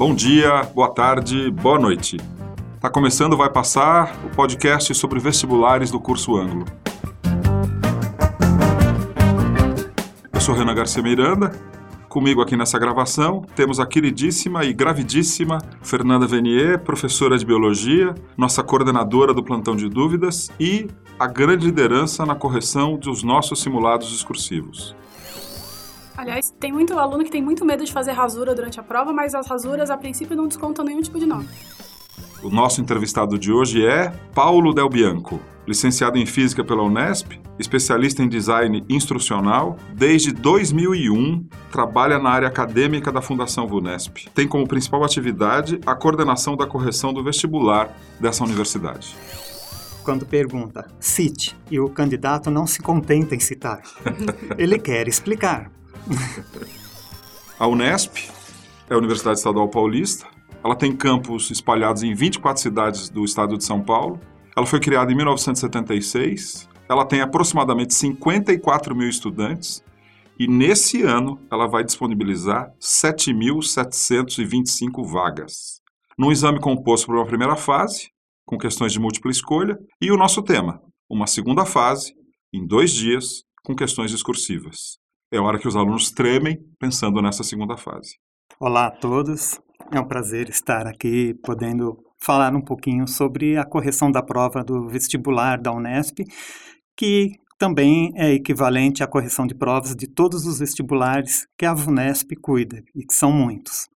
Bom 0.00 0.14
dia, 0.14 0.62
boa 0.74 0.88
tarde, 0.88 1.50
boa 1.50 1.78
noite. 1.78 2.16
Está 2.74 2.88
começando 2.88 3.36
Vai 3.36 3.50
Passar, 3.50 4.18
o 4.24 4.34
podcast 4.34 4.94
sobre 4.94 5.20
vestibulares 5.20 5.90
do 5.90 6.00
curso 6.00 6.38
Anglo. 6.38 6.64
Eu 10.32 10.40
sou 10.40 10.54
Renan 10.54 10.74
Garcia 10.74 11.02
Miranda. 11.02 11.52
Comigo 12.08 12.40
aqui 12.40 12.56
nessa 12.56 12.78
gravação 12.78 13.44
temos 13.54 13.78
a 13.78 13.84
queridíssima 13.84 14.64
e 14.64 14.72
gravidíssima 14.72 15.58
Fernanda 15.82 16.26
Venier, 16.26 16.78
professora 16.78 17.36
de 17.36 17.44
biologia, 17.44 18.14
nossa 18.38 18.62
coordenadora 18.62 19.34
do 19.34 19.44
plantão 19.44 19.76
de 19.76 19.86
dúvidas 19.86 20.50
e 20.58 20.88
a 21.18 21.26
grande 21.26 21.66
liderança 21.66 22.24
na 22.24 22.34
correção 22.34 22.96
dos 22.96 23.22
nossos 23.22 23.60
simulados 23.60 24.08
discursivos. 24.08 24.96
Aliás, 26.20 26.54
tem 26.60 26.70
muito 26.70 26.98
aluno 26.98 27.24
que 27.24 27.30
tem 27.30 27.40
muito 27.40 27.64
medo 27.64 27.82
de 27.82 27.90
fazer 27.90 28.12
rasura 28.12 28.54
durante 28.54 28.78
a 28.78 28.82
prova, 28.82 29.10
mas 29.10 29.34
as 29.34 29.46
rasuras 29.46 29.88
a 29.88 29.96
princípio 29.96 30.36
não 30.36 30.46
descontam 30.46 30.84
nenhum 30.84 31.00
tipo 31.00 31.18
de 31.18 31.24
nome. 31.24 31.48
O 32.42 32.50
nosso 32.50 32.78
entrevistado 32.82 33.38
de 33.38 33.50
hoje 33.50 33.86
é 33.86 34.12
Paulo 34.34 34.74
Del 34.74 34.90
Bianco, 34.90 35.40
licenciado 35.66 36.18
em 36.18 36.26
Física 36.26 36.62
pela 36.62 36.82
Unesp, 36.82 37.40
especialista 37.58 38.22
em 38.22 38.28
Design 38.28 38.84
Instrucional. 38.86 39.78
Desde 39.94 40.30
2001, 40.30 41.42
trabalha 41.72 42.18
na 42.18 42.28
área 42.28 42.48
acadêmica 42.48 43.10
da 43.10 43.22
Fundação 43.22 43.66
VUNESP. 43.66 44.28
Tem 44.34 44.46
como 44.46 44.68
principal 44.68 45.02
atividade 45.02 45.80
a 45.86 45.94
coordenação 45.94 46.54
da 46.54 46.66
correção 46.66 47.14
do 47.14 47.24
vestibular 47.24 47.96
dessa 48.20 48.44
universidade. 48.44 49.16
Quando 50.04 50.26
pergunta, 50.26 50.86
cite, 51.00 51.56
e 51.70 51.80
o 51.80 51.88
candidato 51.88 52.50
não 52.50 52.66
se 52.66 52.82
contenta 52.82 53.34
em 53.34 53.40
citar. 53.40 53.80
Ele 54.58 54.78
quer 54.78 55.08
explicar. 55.08 55.79
A 57.58 57.66
Unesp 57.66 58.30
é 58.88 58.94
a 58.94 58.98
Universidade 58.98 59.38
Estadual 59.38 59.68
Paulista. 59.68 60.26
Ela 60.64 60.74
tem 60.74 60.96
campos 60.96 61.50
espalhados 61.50 62.02
em 62.02 62.14
24 62.14 62.62
cidades 62.62 63.08
do 63.08 63.24
estado 63.24 63.58
de 63.58 63.64
São 63.64 63.80
Paulo. 63.82 64.20
Ela 64.56 64.66
foi 64.66 64.80
criada 64.80 65.12
em 65.12 65.14
1976. 65.14 66.68
Ela 66.88 67.04
tem 67.04 67.20
aproximadamente 67.20 67.94
54 67.94 68.96
mil 68.96 69.08
estudantes. 69.08 69.84
E 70.38 70.48
nesse 70.48 71.02
ano 71.02 71.38
ela 71.50 71.66
vai 71.66 71.84
disponibilizar 71.84 72.72
7.725 72.80 75.04
vagas. 75.04 75.82
Num 76.18 76.32
exame 76.32 76.60
composto 76.60 77.06
por 77.06 77.16
uma 77.16 77.26
primeira 77.26 77.56
fase, 77.56 78.10
com 78.46 78.56
questões 78.58 78.92
de 78.92 78.98
múltipla 78.98 79.30
escolha, 79.30 79.78
e 80.00 80.10
o 80.10 80.16
nosso 80.16 80.42
tema, 80.42 80.80
uma 81.08 81.26
segunda 81.26 81.66
fase, 81.66 82.14
em 82.52 82.66
dois 82.66 82.90
dias, 82.90 83.44
com 83.62 83.76
questões 83.76 84.10
discursivas 84.10 84.99
é 85.32 85.38
hora 85.38 85.58
que 85.58 85.68
os 85.68 85.76
alunos 85.76 86.10
tremem 86.10 86.58
pensando 86.78 87.22
nessa 87.22 87.44
segunda 87.44 87.76
fase. 87.76 88.16
Olá 88.58 88.86
a 88.86 88.90
todos, 88.90 89.60
é 89.92 90.00
um 90.00 90.06
prazer 90.06 90.48
estar 90.48 90.86
aqui 90.86 91.34
podendo 91.44 91.96
falar 92.18 92.54
um 92.54 92.60
pouquinho 92.60 93.06
sobre 93.06 93.56
a 93.56 93.64
correção 93.64 94.10
da 94.10 94.22
prova 94.22 94.64
do 94.64 94.88
vestibular 94.88 95.56
da 95.60 95.72
Unesp, 95.72 96.18
que 96.96 97.32
também 97.58 98.12
é 98.16 98.32
equivalente 98.32 99.04
à 99.04 99.06
correção 99.06 99.46
de 99.46 99.54
provas 99.54 99.94
de 99.94 100.08
todos 100.08 100.46
os 100.46 100.58
vestibulares 100.58 101.46
que 101.56 101.64
a 101.64 101.74
Unesp 101.74 102.32
cuida, 102.42 102.82
e 102.94 103.04
que 103.04 103.14
são 103.14 103.30
muitos. 103.30 103.88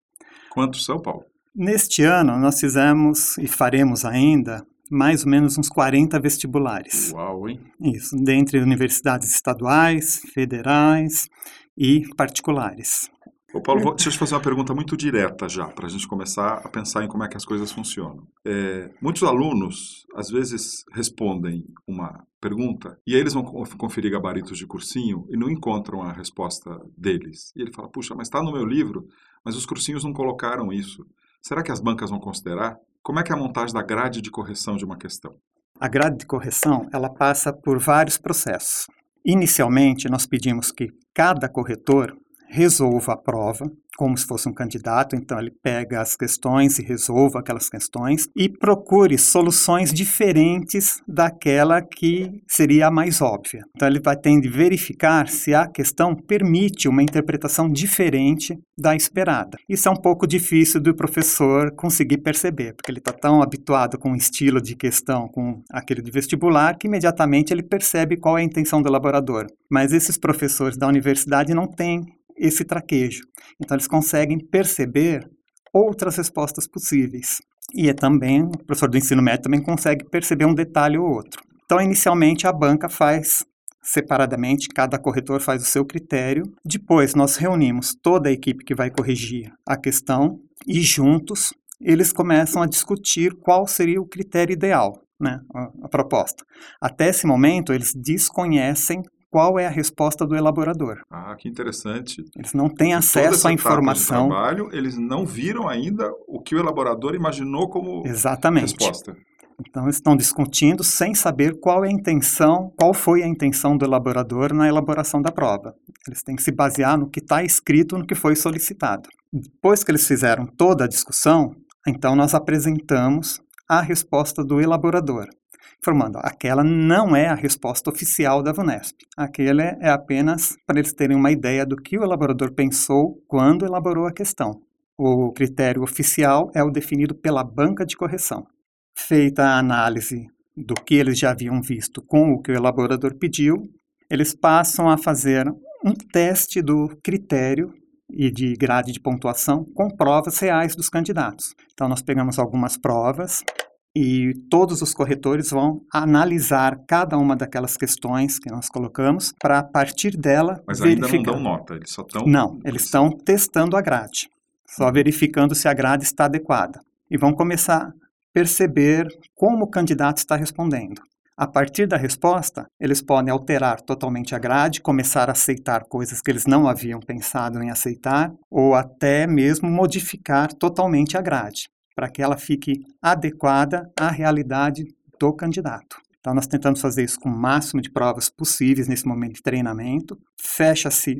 Quantos 0.51 0.85
são, 0.85 1.01
Paulo? 1.01 1.25
Neste 1.55 2.03
ano, 2.03 2.39
nós 2.39 2.61
fizemos 2.61 3.37
e 3.39 3.48
faremos 3.48 4.05
ainda 4.05 4.65
mais 4.91 5.25
ou 5.25 5.31
menos 5.31 5.59
uns 5.59 5.69
40 5.69 6.19
vestibulares. 6.21 7.13
Uau, 7.13 7.49
hein? 7.49 7.61
Isso, 7.81 8.17
dentre 8.17 8.61
universidades 8.61 9.33
estaduais, 9.33 10.21
federais 10.33 11.29
e 11.77 12.03
particulares. 12.17 13.11
Ô 13.55 13.61
Paulo, 13.61 13.81
vou, 13.81 13.95
deixa 13.95 14.09
eu 14.09 14.13
te 14.13 14.19
fazer 14.19 14.35
uma 14.35 14.41
pergunta 14.41 14.75
muito 14.75 14.97
direta 14.97 15.49
já, 15.49 15.69
para 15.69 15.87
a 15.87 15.89
gente 15.89 16.09
começar 16.09 16.55
a 16.55 16.69
pensar 16.69 17.05
em 17.05 17.09
como 17.09 17.23
é 17.23 17.29
que 17.29 17.37
as 17.37 17.45
coisas 17.45 17.71
funcionam. 17.71 18.27
É, 18.45 18.91
muitos 19.01 19.23
alunos, 19.23 20.05
às 20.17 20.29
vezes, 20.29 20.85
respondem 20.93 21.65
uma 21.87 22.27
pergunta 22.41 22.98
e 23.07 23.14
aí 23.14 23.20
eles 23.20 23.33
vão 23.33 23.45
conferir 23.79 24.11
gabaritos 24.11 24.58
de 24.58 24.67
cursinho 24.67 25.25
e 25.31 25.37
não 25.37 25.48
encontram 25.48 26.03
a 26.03 26.13
resposta 26.13 26.69
deles. 26.98 27.53
E 27.55 27.63
ele 27.63 27.73
fala, 27.73 27.89
puxa, 27.89 28.13
mas 28.17 28.27
está 28.27 28.42
no 28.42 28.53
meu 28.53 28.67
livro, 28.67 29.07
mas 29.45 29.55
os 29.55 29.64
cursinhos 29.64 30.03
não 30.03 30.13
colocaram 30.13 30.73
isso. 30.73 31.07
Será 31.41 31.63
que 31.63 31.70
as 31.70 31.81
bancas 31.81 32.11
vão 32.11 32.19
considerar? 32.19 32.77
Como 33.05 33.20
é 33.20 33.23
que 33.23 33.31
é 33.31 33.35
a 33.35 33.39
montagem 33.39 33.75
da 33.75 33.83
grade 33.83 34.23
de 34.23 34.31
correção 34.31 34.79
de 34.79 34.85
uma 34.87 34.97
questão? 34.97 35.37
A 35.79 35.87
grade 35.87 36.17
de 36.17 36.27
correção, 36.27 36.89
ela 36.91 37.11
passa 37.11 37.53
por 37.53 37.79
vários 37.79 38.17
processos. 38.17 38.87
Inicialmente, 39.23 40.09
nós 40.09 40.25
pedimos 40.25 40.73
que 40.73 40.89
cada 41.13 41.47
corretor 41.47 42.17
resolva 42.49 43.13
a 43.13 43.17
prova 43.17 43.71
como 43.97 44.17
se 44.17 44.27
fosse 44.27 44.49
um 44.49 44.53
candidato, 44.53 45.17
então 45.17 45.39
ele 45.39 45.53
pega 45.63 46.01
as 46.01 46.17
questões 46.17 46.79
e 46.79 46.83
resolva 46.83 47.41
aquelas 47.41 47.69
questões 47.69 48.29
e 48.37 48.49
procure 48.49 49.17
soluções 49.17 49.93
diferentes 49.93 51.01
daquela 51.07 51.81
que 51.81 52.43
seria 52.47 52.89
a 52.89 52.91
mais 52.91 53.21
óbvia. 53.21 53.63
Então 53.75 53.89
ele 53.89 54.01
vai 54.01 54.17
ter 54.17 54.35
de 54.41 54.49
verificar 54.49 55.29
se 55.29 55.55
a 55.55 55.67
questão 55.67 56.15
permite 56.15 56.89
uma 56.89 57.03
interpretação 57.03 57.71
diferente 57.71 58.59
da 58.77 58.97
esperada. 58.97 59.57
Isso 59.69 59.89
é 59.89 59.93
um 59.93 59.97
pouco 59.97 60.27
difícil 60.27 60.81
do 60.81 60.95
professor 60.95 61.71
conseguir 61.77 62.19
perceber, 62.19 62.75
porque 62.75 62.91
ele 62.91 62.99
está 62.99 63.13
tão 63.13 63.43
habituado 63.43 63.99
com 63.99 64.13
o 64.13 64.17
estilo 64.17 64.61
de 64.61 64.75
questão, 64.75 65.29
com 65.29 65.63
aquele 65.71 66.03
de 66.03 66.11
vestibular, 66.11 66.77
que 66.77 66.89
imediatamente 66.89 67.53
ele 67.53 67.63
percebe 67.63 68.17
qual 68.17 68.37
é 68.37 68.41
a 68.41 68.45
intenção 68.45 68.83
do 68.83 68.89
elaborador. 68.89 69.47
Mas 69.71 69.93
esses 69.93 70.19
professores 70.19 70.77
da 70.77 70.89
universidade 70.89 71.55
não 71.55 71.67
têm 71.67 72.03
esse 72.36 72.64
traquejo. 72.64 73.22
Então, 73.61 73.74
eles 73.77 73.89
conseguem 73.89 74.39
perceber 74.39 75.28
outras 75.72 76.17
respostas 76.17 76.67
possíveis. 76.67 77.39
E 77.74 77.89
é 77.89 77.95
também, 77.95 78.42
o 78.42 78.64
professor 78.64 78.89
do 78.89 78.96
ensino 78.96 79.22
médio 79.22 79.45
também 79.45 79.62
consegue 79.62 80.05
perceber 80.08 80.45
um 80.45 80.55
detalhe 80.55 80.98
ou 80.98 81.06
outro. 81.06 81.42
Então, 81.64 81.80
inicialmente, 81.80 82.46
a 82.46 82.52
banca 82.52 82.89
faz 82.89 83.45
separadamente, 83.83 84.68
cada 84.68 84.98
corretor 84.98 85.40
faz 85.40 85.62
o 85.62 85.67
seu 85.67 85.84
critério. 85.84 86.45
Depois, 86.64 87.14
nós 87.14 87.36
reunimos 87.36 87.95
toda 87.95 88.28
a 88.28 88.33
equipe 88.33 88.64
que 88.64 88.74
vai 88.74 88.90
corrigir 88.90 89.52
a 89.66 89.77
questão 89.77 90.39
e, 90.66 90.80
juntos, 90.80 91.52
eles 91.80 92.12
começam 92.12 92.62
a 92.62 92.66
discutir 92.66 93.34
qual 93.42 93.66
seria 93.66 94.01
o 94.01 94.06
critério 94.06 94.52
ideal, 94.52 94.98
né, 95.20 95.40
a, 95.55 95.68
a 95.83 95.89
proposta. 95.89 96.45
Até 96.80 97.08
esse 97.08 97.27
momento, 97.27 97.72
eles 97.72 97.92
desconhecem 97.95 99.02
qual 99.34 99.58
é 99.58 99.67
a 99.67 99.70
resposta 99.70 100.24
do 100.24 100.36
elaborador. 100.36 101.00
Ah, 101.11 101.34
que 101.36 101.48
interessante. 101.48 102.24
Eles 102.36 102.52
não 102.55 102.68
têm 102.68 102.95
acesso 102.95 103.48
à 103.48 103.52
informação. 103.52 104.28
trabalho, 104.28 104.68
eles 104.72 104.96
não 104.96 105.27
viram 105.27 105.68
ainda 105.68 106.08
o 106.28 106.40
que 106.40 106.55
o 106.55 106.58
elaborador 106.61 107.17
imaginou 107.17 107.68
como 107.68 108.06
Exatamente. 108.06 108.77
resposta. 108.78 109.17
Então, 109.58 109.89
estão 109.89 110.14
discutindo 110.17 110.84
sem 110.84 111.17
saber 111.17 111.58
qual 111.58 111.84
é 111.84 111.89
a 111.89 111.90
intenção, 111.90 112.72
qual 112.77 112.95
foi 112.95 113.24
a 113.24 113.27
intenção 113.27 113.77
do 113.77 113.84
elaborador 113.84 114.55
na 114.55 114.68
elaboração 114.68 115.20
da 115.20 115.33
prova. 115.33 115.74
Eles 116.06 116.22
têm 116.22 116.36
que 116.36 116.42
se 116.42 116.52
basear 116.52 116.96
no 116.96 117.11
que 117.11 117.18
está 117.18 117.42
escrito, 117.42 117.98
no 117.98 118.06
que 118.06 118.14
foi 118.14 118.36
solicitado. 118.36 119.08
Depois 119.33 119.83
que 119.83 119.90
eles 119.90 120.06
fizeram 120.06 120.46
toda 120.46 120.84
a 120.84 120.89
discussão, 120.89 121.56
então 121.89 122.14
nós 122.14 122.34
apresentamos 122.34 123.40
a 123.68 123.80
resposta 123.80 124.45
do 124.45 124.61
elaborador 124.61 125.27
informando, 125.84 126.18
aquela 126.22 126.64
não 126.64 127.14
é 127.14 127.27
a 127.27 127.34
resposta 127.34 127.90
oficial 127.90 128.43
da 128.43 128.52
VUNESP. 128.52 129.05
Aquela 129.14 129.62
é 129.62 129.90
apenas 129.90 130.56
para 130.67 130.78
eles 130.78 130.94
terem 130.94 131.14
uma 131.14 131.31
ideia 131.31 131.67
do 131.67 131.76
que 131.76 131.99
o 131.99 132.02
elaborador 132.02 132.52
pensou 132.52 133.22
quando 133.28 133.67
elaborou 133.67 134.06
a 134.06 134.12
questão. 134.12 134.62
O 134.96 135.31
critério 135.32 135.82
oficial 135.82 136.50
é 136.55 136.62
o 136.62 136.70
definido 136.70 137.14
pela 137.14 137.44
banca 137.44 137.84
de 137.84 137.96
correção. 137.96 138.46
Feita 138.96 139.43
a 139.43 139.58
análise 139.58 140.26
do 140.56 140.75
que 140.75 140.94
eles 140.94 141.19
já 141.19 141.32
haviam 141.32 141.61
visto 141.61 142.00
com 142.00 142.32
o 142.32 142.40
que 142.40 142.52
o 142.52 142.56
elaborador 142.56 143.14
pediu, 143.19 143.69
eles 144.11 144.34
passam 144.34 144.88
a 144.88 144.96
fazer 144.96 145.46
um 145.84 145.93
teste 145.93 146.62
do 146.62 146.96
critério 147.02 147.75
e 148.11 148.31
de 148.31 148.55
grade 148.55 148.93
de 148.93 149.00
pontuação 149.00 149.64
com 149.75 149.88
provas 149.88 150.38
reais 150.38 150.75
dos 150.75 150.88
candidatos. 150.88 151.54
Então, 151.75 151.88
nós 151.88 152.00
pegamos 152.00 152.38
algumas 152.38 152.76
provas 152.78 153.42
e 153.94 154.35
todos 154.50 154.82
os 154.82 154.93
corretores 154.93 155.50
vão 155.50 155.81
analisar 155.93 156.81
cada 156.87 157.17
uma 157.17 157.37
daquelas 157.37 157.76
questões 157.76 158.38
que 158.38 158.50
nós 158.50 158.69
colocamos 158.69 159.32
para 159.41 159.61
a 159.61 159.62
partir 159.62 160.17
dela 160.17 160.61
Mas 160.67 160.81
verificar. 160.81 161.17
ainda 161.17 161.31
não 161.31 161.35
dão 161.35 161.43
nota, 161.43 161.75
eles 161.75 161.91
só 161.91 162.02
estão 162.02 162.26
Não, 162.26 162.58
eles 162.64 162.85
estão 162.85 163.11
testando 163.11 163.76
a 163.76 163.81
grade, 163.81 164.29
só 164.67 164.91
verificando 164.91 165.55
se 165.55 165.69
a 165.69 165.73
grade 165.73 166.02
está 166.02 166.25
adequada 166.25 166.81
e 167.08 167.17
vão 167.17 167.32
começar 167.32 167.82
a 167.82 167.93
perceber 168.32 169.06
como 169.37 169.64
o 169.64 169.70
candidato 169.70 170.17
está 170.17 170.35
respondendo. 170.35 171.00
A 171.37 171.49
partir 171.49 171.87
da 171.87 171.97
resposta, 171.97 172.67
eles 172.81 173.02
podem 173.02 173.32
alterar 173.32 173.81
totalmente 173.81 174.37
a 174.37 174.38
grade, 174.38 174.81
começar 174.81 175.29
a 175.29 175.32
aceitar 175.32 175.85
coisas 175.85 176.20
que 176.20 176.31
eles 176.31 176.47
não 176.47 176.69
haviam 176.69 177.00
pensado 177.00 177.61
em 177.61 177.70
aceitar, 177.70 178.32
ou 178.49 178.73
até 178.75 179.26
mesmo 179.26 179.69
modificar 179.69 180.52
totalmente 180.52 181.17
a 181.17 181.20
grade 181.20 181.69
para 181.94 182.08
que 182.08 182.23
ela 182.23 182.37
fique 182.37 182.85
adequada 183.00 183.91
à 183.99 184.11
realidade 184.11 184.85
do 185.19 185.32
candidato. 185.32 185.96
Então, 186.19 186.35
nós 186.35 186.46
tentamos 186.46 186.81
fazer 186.81 187.05
isso 187.05 187.20
com 187.20 187.29
o 187.29 187.37
máximo 187.37 187.82
de 187.82 187.91
provas 187.91 188.31
possíveis 188.31 188.88
nesse 188.88 189.06
momento 189.06 189.35
de 189.35 189.43
treinamento. 189.43 190.19
Fecha-se 190.41 191.19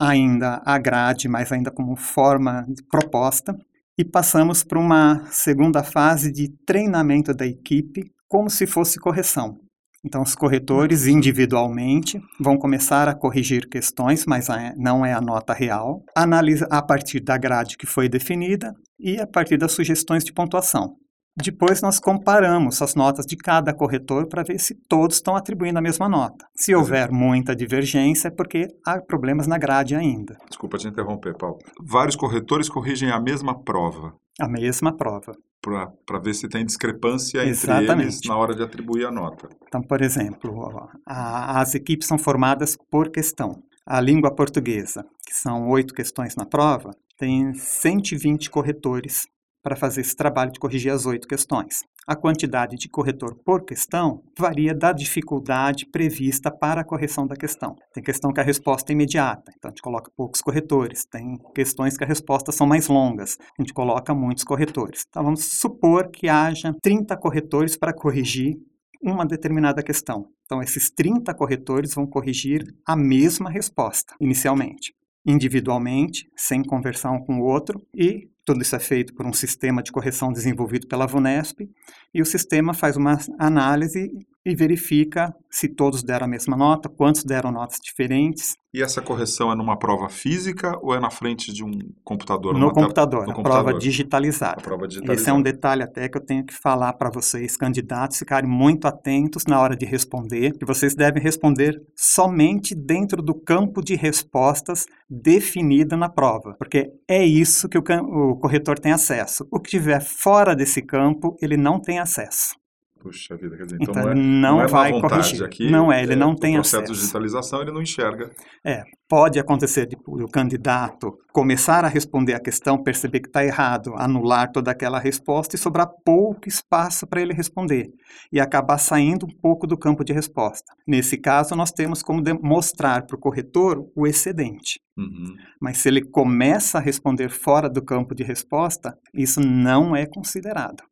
ainda 0.00 0.62
a 0.64 0.78
grade, 0.78 1.28
mas 1.28 1.50
ainda 1.50 1.70
como 1.70 1.96
forma 1.96 2.64
de 2.68 2.82
proposta. 2.84 3.56
E 3.98 4.04
passamos 4.04 4.62
para 4.62 4.78
uma 4.78 5.26
segunda 5.30 5.82
fase 5.82 6.32
de 6.32 6.48
treinamento 6.64 7.34
da 7.34 7.46
equipe, 7.46 8.12
como 8.28 8.48
se 8.48 8.66
fosse 8.66 8.98
correção. 8.98 9.58
Então, 10.04 10.22
os 10.22 10.34
corretores 10.34 11.06
individualmente 11.06 12.20
vão 12.38 12.58
começar 12.58 13.08
a 13.08 13.14
corrigir 13.14 13.68
questões, 13.68 14.26
mas 14.26 14.48
não 14.76 15.04
é 15.04 15.12
a 15.12 15.20
nota 15.20 15.54
real, 15.54 16.02
analisa 16.14 16.66
a 16.70 16.82
partir 16.82 17.20
da 17.20 17.38
grade 17.38 17.76
que 17.76 17.86
foi 17.86 18.08
definida 18.08 18.74
e 18.98 19.18
a 19.18 19.26
partir 19.26 19.56
das 19.56 19.72
sugestões 19.72 20.22
de 20.22 20.32
pontuação. 20.32 20.96
Depois 21.36 21.82
nós 21.82 21.98
comparamos 21.98 22.80
as 22.80 22.94
notas 22.94 23.26
de 23.26 23.36
cada 23.36 23.74
corretor 23.74 24.28
para 24.28 24.44
ver 24.44 24.60
se 24.60 24.72
todos 24.88 25.16
estão 25.16 25.34
atribuindo 25.34 25.78
a 25.78 25.82
mesma 25.82 26.08
nota. 26.08 26.46
Se 26.54 26.72
houver 26.72 27.10
muita 27.10 27.56
divergência, 27.56 28.28
é 28.28 28.30
porque 28.30 28.68
há 28.86 29.00
problemas 29.02 29.48
na 29.48 29.58
grade 29.58 29.96
ainda. 29.96 30.36
Desculpa 30.48 30.78
te 30.78 30.86
interromper, 30.86 31.36
Paulo. 31.36 31.58
Vários 31.82 32.14
corretores 32.14 32.68
corrigem 32.68 33.10
a 33.10 33.20
mesma 33.20 33.60
prova. 33.64 34.14
A 34.40 34.48
mesma 34.48 34.96
prova. 34.96 35.32
Para 35.60 36.18
ver 36.18 36.34
se 36.34 36.46
tem 36.48 36.64
discrepância 36.64 37.42
Exatamente. 37.42 37.90
entre 37.90 38.02
eles 38.02 38.20
na 38.26 38.36
hora 38.36 38.54
de 38.54 38.62
atribuir 38.62 39.06
a 39.06 39.10
nota. 39.10 39.48
Então, 39.66 39.80
por 39.80 40.02
exemplo, 40.02 40.90
a, 41.06 41.60
as 41.60 41.74
equipes 41.74 42.06
são 42.06 42.18
formadas 42.18 42.76
por 42.90 43.10
questão. 43.10 43.62
A 43.86 44.00
língua 44.00 44.34
portuguesa, 44.34 45.04
que 45.26 45.34
são 45.34 45.68
oito 45.68 45.94
questões 45.94 46.36
na 46.36 46.44
prova, 46.44 46.90
tem 47.16 47.54
120 47.54 48.50
corretores 48.50 49.26
para 49.64 49.74
fazer 49.74 50.02
esse 50.02 50.14
trabalho 50.14 50.52
de 50.52 50.60
corrigir 50.60 50.92
as 50.92 51.06
oito 51.06 51.26
questões. 51.26 51.80
A 52.06 52.14
quantidade 52.14 52.76
de 52.76 52.86
corretor 52.86 53.34
por 53.42 53.64
questão 53.64 54.22
varia 54.38 54.74
da 54.74 54.92
dificuldade 54.92 55.86
prevista 55.86 56.50
para 56.50 56.82
a 56.82 56.84
correção 56.84 57.26
da 57.26 57.34
questão. 57.34 57.74
Tem 57.94 58.04
questão 58.04 58.30
que 58.30 58.40
a 58.40 58.44
resposta 58.44 58.92
é 58.92 58.94
imediata, 58.94 59.50
então 59.56 59.70
a 59.70 59.72
gente 59.72 59.80
coloca 59.80 60.12
poucos 60.14 60.42
corretores. 60.42 61.06
Tem 61.06 61.38
questões 61.54 61.96
que 61.96 62.04
a 62.04 62.06
resposta 62.06 62.52
são 62.52 62.66
mais 62.66 62.88
longas, 62.88 63.38
a 63.58 63.62
gente 63.62 63.72
coloca 63.72 64.14
muitos 64.14 64.44
corretores. 64.44 65.06
Então 65.08 65.24
vamos 65.24 65.58
supor 65.58 66.10
que 66.10 66.28
haja 66.28 66.74
30 66.82 67.16
corretores 67.16 67.74
para 67.74 67.94
corrigir 67.94 68.54
uma 69.02 69.24
determinada 69.24 69.82
questão. 69.82 70.26
Então 70.44 70.62
esses 70.62 70.90
30 70.90 71.32
corretores 71.32 71.94
vão 71.94 72.06
corrigir 72.06 72.62
a 72.86 72.94
mesma 72.94 73.48
resposta 73.48 74.14
inicialmente 74.20 74.92
individualmente, 75.26 76.28
sem 76.36 76.62
conversar 76.62 77.10
um 77.10 77.18
com 77.18 77.40
o 77.40 77.44
outro, 77.44 77.80
e 77.94 78.28
tudo 78.44 78.62
isso 78.62 78.76
é 78.76 78.78
feito 78.78 79.14
por 79.14 79.26
um 79.26 79.32
sistema 79.32 79.82
de 79.82 79.90
correção 79.90 80.32
desenvolvido 80.32 80.86
pela 80.86 81.06
VUNESP, 81.06 81.68
e 82.12 82.20
o 82.20 82.26
sistema 82.26 82.74
faz 82.74 82.96
uma 82.96 83.18
análise 83.38 84.10
e 84.44 84.54
verifica 84.54 85.34
se 85.50 85.68
todos 85.68 86.02
deram 86.02 86.26
a 86.26 86.28
mesma 86.28 86.56
nota, 86.56 86.88
quantos 86.88 87.24
deram 87.24 87.50
notas 87.50 87.78
diferentes. 87.82 88.54
E 88.74 88.82
essa 88.82 89.00
correção 89.00 89.52
é 89.52 89.54
numa 89.54 89.78
prova 89.78 90.08
física 90.08 90.76
ou 90.82 90.94
é 90.94 90.98
na 90.98 91.10
frente 91.10 91.52
de 91.52 91.62
um 91.64 91.78
computador? 92.02 92.58
No 92.58 92.72
computador, 92.72 93.26
no 93.26 93.32
computador. 93.32 93.64
prova 93.64 93.78
digitalizada. 93.78 94.60
Prova 94.60 94.88
digitalizada. 94.88 95.20
Esse 95.20 95.30
é 95.30 95.32
um 95.32 95.40
detalhe 95.40 95.82
até 95.82 96.08
que 96.08 96.18
eu 96.18 96.24
tenho 96.24 96.44
que 96.44 96.52
falar 96.52 96.92
para 96.94 97.08
vocês, 97.08 97.56
candidatos, 97.56 98.18
ficarem 98.18 98.50
muito 98.50 98.88
atentos 98.88 99.44
na 99.46 99.60
hora 99.60 99.76
de 99.76 99.86
responder, 99.86 100.58
que 100.58 100.66
vocês 100.66 100.94
devem 100.94 101.22
responder 101.22 101.80
somente 101.96 102.74
dentro 102.74 103.22
do 103.22 103.32
campo 103.32 103.80
de 103.80 103.94
respostas 103.94 104.86
definido 105.08 105.96
na 105.96 106.08
prova, 106.08 106.56
porque 106.58 106.90
é 107.08 107.24
isso 107.24 107.68
que 107.68 107.78
o, 107.78 107.82
o 107.82 108.36
corretor 108.38 108.78
tem 108.78 108.90
acesso. 108.90 109.46
O 109.52 109.60
que 109.60 109.68
estiver 109.68 110.00
fora 110.02 110.56
desse 110.56 110.82
campo, 110.82 111.36
ele 111.40 111.56
não 111.56 111.80
tem 111.80 112.00
acesso. 112.00 112.56
Puxa 113.04 113.36
vida, 113.36 113.54
quer 113.54 113.64
dizer, 113.64 113.76
então, 113.82 113.92
então 113.92 114.02
não, 114.02 114.10
é, 114.12 114.14
não, 114.14 114.60
é 114.62 114.66
vai 114.66 114.90
corrigir. 114.98 115.44
Aqui, 115.44 115.70
não 115.70 115.92
é, 115.92 116.02
ele 116.02 116.14
é, 116.14 116.16
não 116.16 116.34
tem 116.34 116.56
acesso. 116.56 116.76
O 116.76 116.78
processo 116.78 116.94
de 116.94 117.00
digitalização 117.00 117.60
ele 117.60 117.70
não 117.70 117.82
enxerga. 117.82 118.30
É, 118.64 118.82
pode 119.06 119.38
acontecer 119.38 119.84
de 119.84 119.94
o 120.06 120.26
candidato 120.26 121.12
começar 121.30 121.84
a 121.84 121.88
responder 121.88 122.32
a 122.32 122.40
questão, 122.40 122.82
perceber 122.82 123.20
que 123.20 123.28
está 123.28 123.44
errado, 123.44 123.92
anular 123.98 124.50
toda 124.50 124.70
aquela 124.70 124.98
resposta 124.98 125.54
e 125.54 125.58
sobrar 125.58 125.86
pouco 126.02 126.48
espaço 126.48 127.06
para 127.06 127.20
ele 127.20 127.34
responder 127.34 127.90
e 128.32 128.40
acabar 128.40 128.78
saindo 128.78 129.26
um 129.26 129.38
pouco 129.38 129.66
do 129.66 129.76
campo 129.76 130.02
de 130.02 130.14
resposta. 130.14 130.72
Nesse 130.86 131.18
caso, 131.18 131.54
nós 131.54 131.72
temos 131.72 132.02
como 132.02 132.22
mostrar 132.42 133.04
para 133.04 133.16
o 133.16 133.20
corretor 133.20 133.84
o 133.94 134.06
excedente. 134.06 134.80
Uhum. 134.96 135.36
Mas 135.60 135.76
se 135.76 135.88
ele 135.88 136.00
começa 136.00 136.78
a 136.78 136.80
responder 136.80 137.28
fora 137.28 137.68
do 137.68 137.84
campo 137.84 138.14
de 138.14 138.24
resposta, 138.24 138.96
isso 139.12 139.42
não 139.42 139.94
é 139.94 140.06
considerado. 140.06 140.82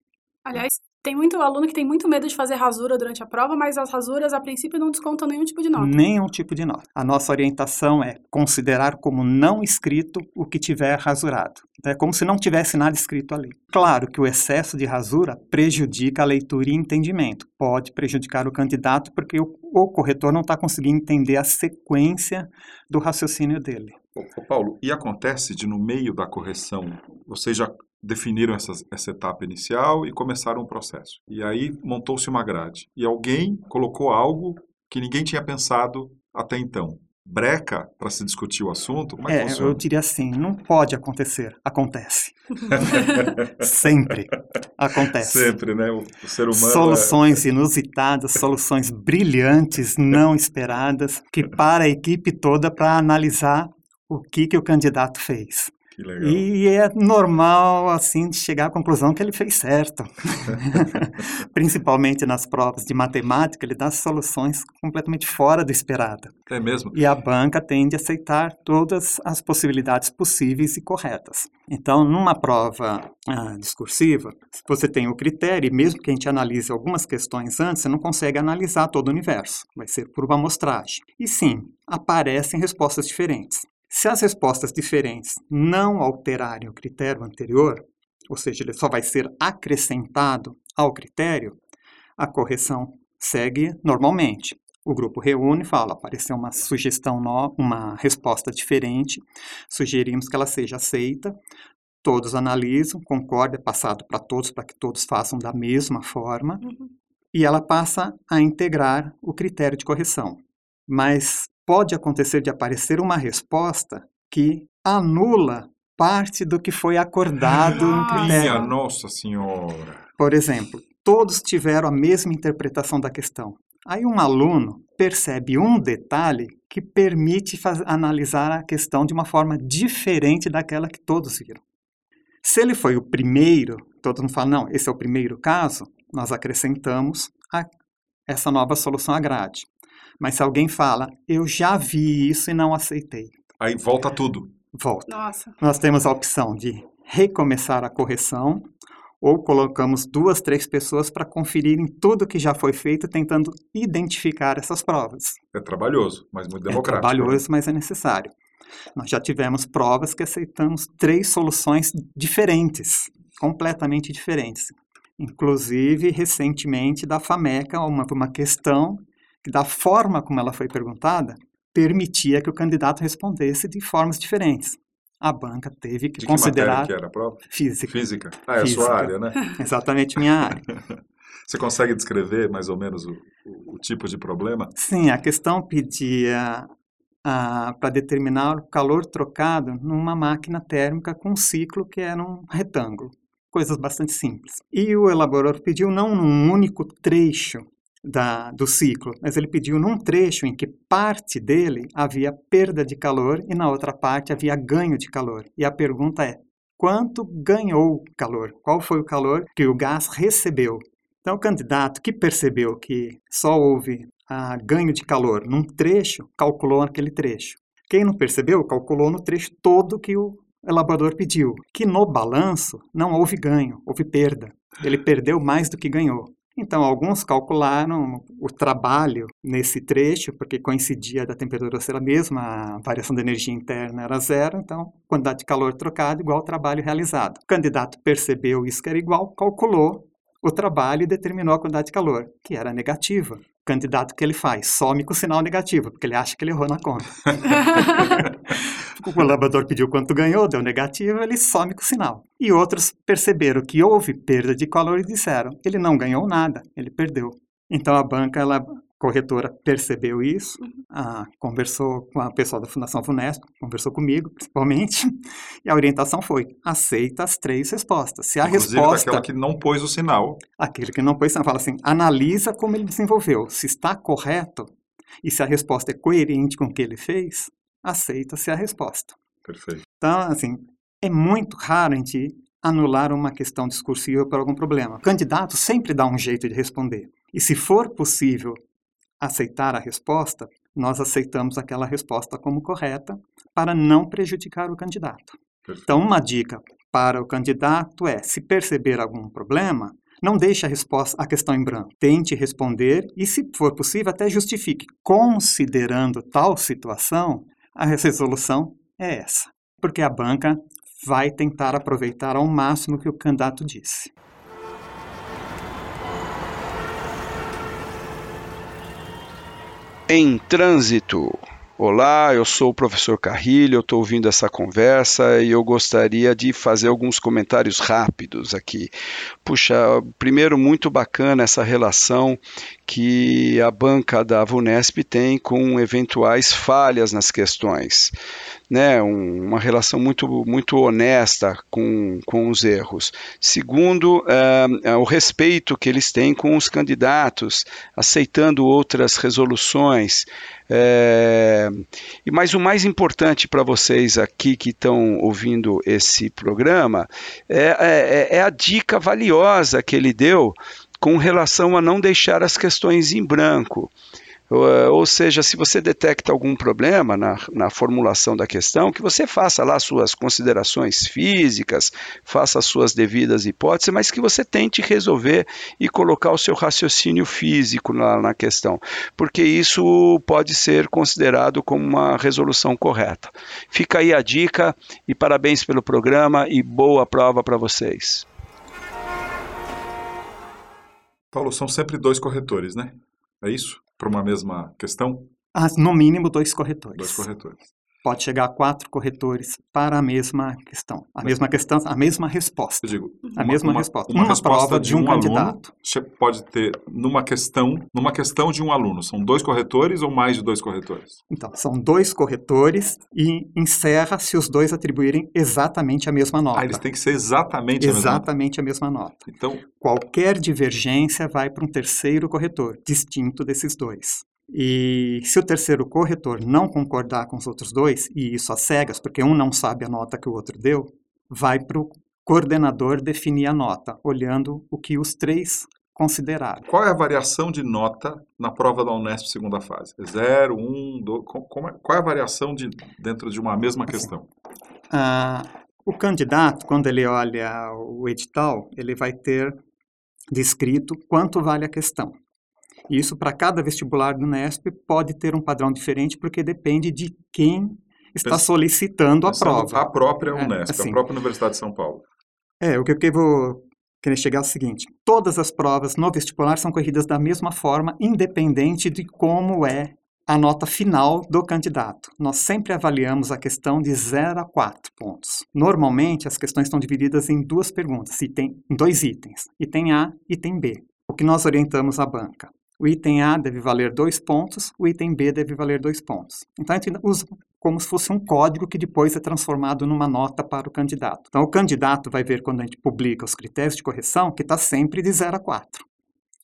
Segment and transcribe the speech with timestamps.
[0.44, 3.76] Aliás, tem muito aluno que tem muito medo de fazer rasura durante a prova, mas
[3.76, 5.84] as rasuras, a princípio, não descontam nenhum tipo de nota.
[5.84, 6.84] Nenhum tipo de nota.
[6.94, 11.60] A nossa orientação é considerar como não escrito o que tiver rasurado.
[11.84, 13.50] É como se não tivesse nada escrito ali.
[13.72, 17.46] Claro que o excesso de rasura prejudica a leitura e entendimento.
[17.58, 22.48] Pode prejudicar o candidato porque o, o corretor não está conseguindo entender a sequência
[22.88, 23.92] do raciocínio dele.
[24.14, 26.84] Ô, Paulo, e acontece de no meio da correção,
[27.26, 27.68] você já
[28.02, 31.20] definiram essas, essa etapa inicial e começaram o processo.
[31.28, 32.88] E aí montou-se uma grade.
[32.96, 34.54] E alguém colocou algo
[34.90, 36.98] que ninguém tinha pensado até então.
[37.24, 39.16] Breca para se discutir o assunto?
[39.16, 42.32] Como é, é eu diria assim, não pode acontecer, acontece.
[43.62, 44.26] Sempre
[44.76, 45.38] acontece.
[45.38, 45.88] Sempre, né?
[45.92, 46.66] O, o ser humano.
[46.66, 47.50] É soluções é...
[47.50, 53.68] inusitadas, soluções brilhantes, não esperadas, que para a equipe toda para analisar
[54.08, 55.70] o que, que o candidato fez.
[56.02, 56.28] Que legal.
[56.28, 60.04] E é normal, assim, chegar à conclusão que ele fez certo.
[61.54, 66.28] Principalmente nas provas de matemática, ele dá soluções completamente fora do esperado.
[66.50, 66.90] É mesmo?
[66.94, 71.48] E a banca tende a aceitar todas as possibilidades possíveis e corretas.
[71.70, 76.28] Então, numa prova ah, discursiva, se você tem o critério, e mesmo que a gente
[76.28, 79.64] analise algumas questões antes, você não consegue analisar todo o universo.
[79.76, 81.02] Vai ser por uma amostragem.
[81.18, 83.60] E sim, aparecem respostas diferentes.
[83.94, 87.84] Se as respostas diferentes não alterarem o critério anterior,
[88.30, 91.58] ou seja, ele só vai ser acrescentado ao critério,
[92.16, 94.56] a correção segue normalmente.
[94.82, 99.20] O grupo reúne e fala: apareceu uma sugestão, no, uma resposta diferente,
[99.68, 101.34] sugerimos que ela seja aceita.
[102.02, 106.88] Todos analisam, concordam, é passado para todos para que todos façam da mesma forma, uhum.
[107.32, 110.38] e ela passa a integrar o critério de correção.
[110.88, 117.96] Mas pode acontecer de aparecer uma resposta que anula parte do que foi acordado ah,
[117.96, 118.52] no critério.
[118.52, 120.02] Minha Nossa Senhora!
[120.16, 123.54] Por exemplo, todos tiveram a mesma interpretação da questão.
[123.86, 130.48] Aí um aluno percebe um detalhe que permite analisar a questão de uma forma diferente
[130.48, 131.60] daquela que todos viram.
[132.42, 136.32] Se ele foi o primeiro, todo mundo fala, não, esse é o primeiro caso, nós
[136.32, 137.64] acrescentamos a,
[138.26, 139.66] essa nova solução à grade.
[140.20, 143.30] Mas se alguém fala, eu já vi isso e não aceitei.
[143.58, 144.50] Aí volta tudo.
[144.72, 145.06] Volta.
[145.08, 145.54] Nossa.
[145.60, 148.62] Nós temos a opção de recomeçar a correção
[149.20, 154.82] ou colocamos duas, três pessoas para conferirem tudo que já foi feito, tentando identificar essas
[154.82, 155.34] provas.
[155.54, 157.06] É trabalhoso, mas muito democrático.
[157.06, 158.32] É trabalhoso, mas é necessário.
[158.96, 164.66] Nós já tivemos provas que aceitamos três soluções diferentes, completamente diferentes.
[165.18, 169.11] Inclusive, recentemente, da FAMECA, uma, uma questão que,
[169.50, 171.34] da forma como ela foi perguntada,
[171.74, 174.76] permitia que o candidato respondesse de formas diferentes.
[175.20, 176.64] A banca teve que De considerar.
[176.66, 177.36] que matéria que era a prova?
[177.48, 177.92] Física.
[177.92, 178.30] Física.
[178.46, 178.82] Ah, é a Física.
[178.82, 179.32] sua área, né?
[179.60, 180.62] Exatamente minha área.
[181.46, 183.12] Você consegue descrever mais ou menos o,
[183.44, 184.68] o- o tipo de problema?
[184.76, 186.66] Sim, a questão pedia
[187.22, 193.10] para determinar o calor trocado numa máquina térmica com um ciclo que era um retângulo.
[193.50, 194.54] Coisas bastante simples.
[194.72, 197.60] E o elaborador pediu não num único trecho
[198.04, 202.96] da, do ciclo, mas ele pediu num trecho em que parte dele havia perda de
[202.96, 205.44] calor e na outra parte havia ganho de calor.
[205.56, 206.38] E a pergunta é:
[206.76, 208.52] quanto ganhou calor?
[208.62, 210.78] Qual foi o calor que o gás recebeu?
[211.20, 216.82] Então, o candidato que percebeu que só houve ah, ganho de calor num trecho, calculou
[216.82, 217.56] aquele trecho.
[217.88, 221.54] Quem não percebeu, calculou no trecho todo que o elaborador pediu.
[221.72, 224.52] Que no balanço não houve ganho, houve perda.
[224.82, 226.24] Ele perdeu mais do que ganhou.
[226.56, 232.78] Então, alguns calcularam o trabalho nesse trecho, porque coincidia da temperatura ser a mesma, a
[232.78, 237.38] variação da energia interna era zero, então, quantidade de calor trocado igual ao trabalho realizado.
[237.38, 240.06] O candidato percebeu isso que era igual, calculou
[240.42, 243.36] o trabalho e determinou a quantidade de calor, que era negativa.
[243.36, 246.50] O candidato que ele faz some com o sinal negativo, porque ele acha que ele
[246.50, 247.04] errou na conta.
[249.10, 252.24] o colaborador pediu quanto ganhou, deu negativo, ele some com o sinal.
[252.38, 256.90] E outros perceberam que houve perda de calor e disseram, ele não ganhou nada, ele
[256.90, 257.30] perdeu.
[257.70, 258.64] Então a banca, ela,
[258.98, 260.58] corretora, percebeu isso,
[260.90, 265.06] ah, conversou com a pessoal da Fundação Funesp, conversou comigo, principalmente,
[265.64, 268.26] e a orientação foi, aceita as três respostas.
[268.26, 269.06] Se a Inclusive resposta...
[269.06, 270.38] daquela que não pôs o sinal.
[270.58, 274.66] Aquele que não pôs, fala assim, analisa como ele desenvolveu, se está correto
[275.24, 277.50] e se a resposta é coerente com o que ele fez,
[277.82, 279.14] aceita-se a resposta.
[279.44, 279.82] Perfeito.
[279.96, 280.56] Então, assim,
[281.00, 282.28] é muito raro a gente
[282.62, 284.96] anular uma questão discursiva por algum problema.
[284.96, 287.08] O candidato sempre dá um jeito de responder.
[287.34, 288.54] E se for possível
[289.20, 293.18] aceitar a resposta, nós aceitamos aquela resposta como correta
[293.54, 295.36] para não prejudicar o candidato.
[295.64, 295.82] Perfeito.
[295.82, 296.60] Então, uma dica
[296.90, 301.64] para o candidato é, se perceber algum problema, não deixe a resposta, a questão em
[301.64, 301.90] branco.
[301.98, 304.86] Tente responder e, se for possível, até justifique.
[305.02, 307.44] Considerando tal situação,
[307.74, 309.50] a resolução é essa.
[309.80, 310.56] Porque a banca
[311.06, 314.12] vai tentar aproveitar ao máximo o que o candidato disse.
[320.08, 321.32] Em trânsito.
[321.78, 326.52] Olá, eu sou o professor Carrilho, eu estou ouvindo essa conversa e eu gostaria de
[326.52, 328.88] fazer alguns comentários rápidos aqui.
[329.42, 329.74] Puxa,
[330.16, 332.38] primeiro, muito bacana essa relação
[332.92, 338.12] que a banca da VUNESP tem com eventuais falhas nas questões.
[338.68, 343.12] Né, um, uma relação muito, muito honesta com, com os erros.
[343.38, 350.24] Segundo, uh, o respeito que eles têm com os candidatos, aceitando outras resoluções.
[350.70, 351.68] É,
[352.24, 357.06] e mas o mais importante para vocês aqui que estão ouvindo esse programa
[357.46, 360.54] é, é, é a dica valiosa que ele deu
[361.02, 363.90] com relação a não deixar as questões em branco.
[364.48, 369.64] Ou seja, se você detecta algum problema na, na, formulação da questão, que você faça
[369.64, 371.90] lá suas considerações físicas,
[372.22, 375.44] faça as suas devidas hipóteses, mas que você tente resolver
[375.80, 378.78] e colocar o seu raciocínio físico na, na questão,
[379.16, 383.28] porque isso pode ser considerado como uma resolução correta.
[383.70, 384.76] Fica aí a dica
[385.08, 388.24] e parabéns pelo programa e boa prova para vocês.
[391.32, 392.94] Paulo, são sempre dois corretores, né?
[393.42, 393.80] É isso?
[393.96, 395.26] Para uma mesma questão?
[395.54, 396.98] Ah, no mínimo dois corretores.
[396.98, 397.74] Dois corretores.
[398.02, 401.04] Pode chegar a quatro corretores para a mesma questão.
[401.14, 402.86] A mesma questão, a mesma resposta.
[402.86, 404.12] Eu digo, a uma, mesma uma, resposta.
[404.12, 405.72] Uma, Uma resposta prova de um um, candidato.
[406.18, 409.02] pode ter numa questão, numa questão de um aluno.
[409.02, 411.22] São dois corretores ou mais de dois corretores?
[411.30, 416.60] Então, são dois corretores e encerra se os dois atribuírem exatamente a mesma nota.
[416.60, 418.00] Ah, eles têm que ser exatamente a mesma.
[418.00, 419.16] Exatamente a mesma nota.
[419.28, 424.24] Então, Qualquer divergência vai para um terceiro corretor, distinto desses dois.
[424.54, 429.00] E se o terceiro corretor não concordar com os outros dois, e isso às cegas,
[429.00, 430.86] porque um não sabe a nota que o outro deu,
[431.30, 431.90] vai para o
[432.24, 436.62] coordenador definir a nota, olhando o que os três consideraram.
[436.68, 439.94] qual é a variação de nota na prova da Unesp segunda fase?
[440.00, 442.68] É zero, um, dois, co- como é- qual é a variação de,
[442.98, 444.26] dentro de uma mesma questão?
[444.90, 445.42] Ah,
[445.84, 449.54] o candidato, quando ele olha o edital, ele vai ter
[450.30, 452.12] descrito quanto vale a questão.
[452.92, 457.16] E Isso, para cada vestibular do Unesp, pode ter um padrão diferente, porque depende de
[457.32, 457.70] quem
[458.14, 459.80] está solicitando a prova.
[459.80, 460.90] A própria É, Unesp, assim.
[460.90, 462.02] a própria Universidade de São Paulo.
[462.60, 463.62] É, o que eu vou
[464.02, 467.96] querer chegar é o seguinte: todas as provas no vestibular são corridas da mesma forma,
[467.98, 469.94] independente de como é
[470.26, 472.10] a nota final do candidato.
[472.18, 475.46] Nós sempre avaliamos a questão de 0 a 4 pontos.
[475.54, 480.34] Normalmente, as questões estão divididas em duas perguntas, item, em dois itens: item A e
[480.34, 480.84] item B.
[481.08, 482.50] O que nós orientamos à banca?
[482.82, 486.44] O item A deve valer dois pontos, o item B deve valer dois pontos.
[486.58, 487.24] Então, a gente usa
[487.60, 491.28] como se fosse um código que depois é transformado numa nota para o candidato.
[491.28, 494.58] Então, o candidato vai ver quando a gente publica os critérios de correção que está
[494.58, 495.86] sempre de 0 a 4.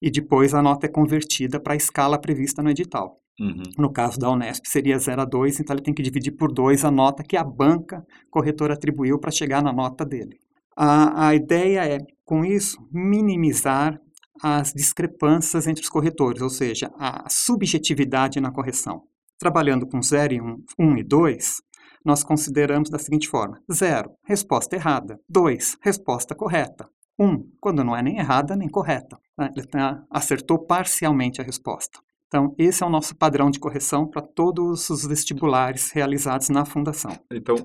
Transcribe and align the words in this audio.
E 0.01 0.13
depois 0.13 0.55
a 0.55 0.63
nota 0.63 0.87
é 0.87 0.89
convertida 0.89 1.59
para 1.59 1.73
a 1.73 1.77
escala 1.77 2.17
prevista 2.17 2.63
no 2.63 2.71
edital. 2.71 3.19
Uhum. 3.41 3.65
No 3.77 3.93
caso 3.93 4.17
da 4.17 4.31
Unesp, 4.31 4.65
seria 4.65 4.97
0 4.97 5.23
a 5.23 5.25
2, 5.25 5.59
então 5.59 5.75
ele 5.75 5.83
tem 5.83 5.93
que 5.93 6.03
dividir 6.03 6.37
por 6.37 6.53
2 6.53 6.85
a 6.85 6.91
nota 6.93 7.25
que 7.25 7.37
a 7.37 7.43
banca 7.43 8.07
corretora 8.31 8.75
atribuiu 8.75 9.19
para 9.19 9.33
chegar 9.33 9.61
na 9.61 9.73
nota 9.73 10.05
dele. 10.05 10.39
A, 10.77 11.31
a 11.31 11.35
ideia 11.35 11.85
é, 11.85 11.99
com 12.25 12.45
isso, 12.45 12.79
minimizar 12.93 14.01
as 14.43 14.73
discrepâncias 14.73 15.67
entre 15.67 15.83
os 15.83 15.89
corretores, 15.89 16.43
ou 16.43 16.51
seja, 16.51 16.91
a 16.99 17.29
subjetividade 17.29 18.41
na 18.41 18.51
correção. 18.51 19.03
Trabalhando 19.39 19.87
com 19.87 20.03
0 20.03 20.35
e 20.35 20.41
1 20.41 20.45
um, 20.45 20.65
um 20.79 20.97
e 20.97 21.05
2, 21.05 21.57
nós 22.05 22.25
consideramos 22.25 22.91
da 22.91 22.99
seguinte 22.99 23.29
forma: 23.29 23.61
0, 23.71 24.11
resposta 24.25 24.77
errada. 24.77 25.19
2, 25.29 25.79
resposta 25.83 26.35
correta. 26.35 26.89
1, 27.19 27.27
um, 27.27 27.51
quando 27.61 27.85
não 27.85 27.97
é 27.97 28.03
nem 28.03 28.19
errada 28.19 28.57
nem 28.57 28.69
correta. 28.69 29.19
Né? 29.37 29.51
Ele 29.57 29.67
tá, 29.67 30.03
acertou 30.11 30.59
parcialmente 30.65 31.41
a 31.41 31.45
resposta. 31.45 31.99
Então, 32.29 32.55
esse 32.59 32.83
é 32.83 32.87
o 32.87 32.91
nosso 32.91 33.17
padrão 33.17 33.51
de 33.51 33.59
correção 33.59 34.07
para 34.07 34.21
todos 34.21 34.91
os 34.91 35.07
vestibulares 35.07 35.91
realizados 35.91 36.51
na 36.51 36.65
Fundação. 36.65 37.19
Então, 37.33 37.57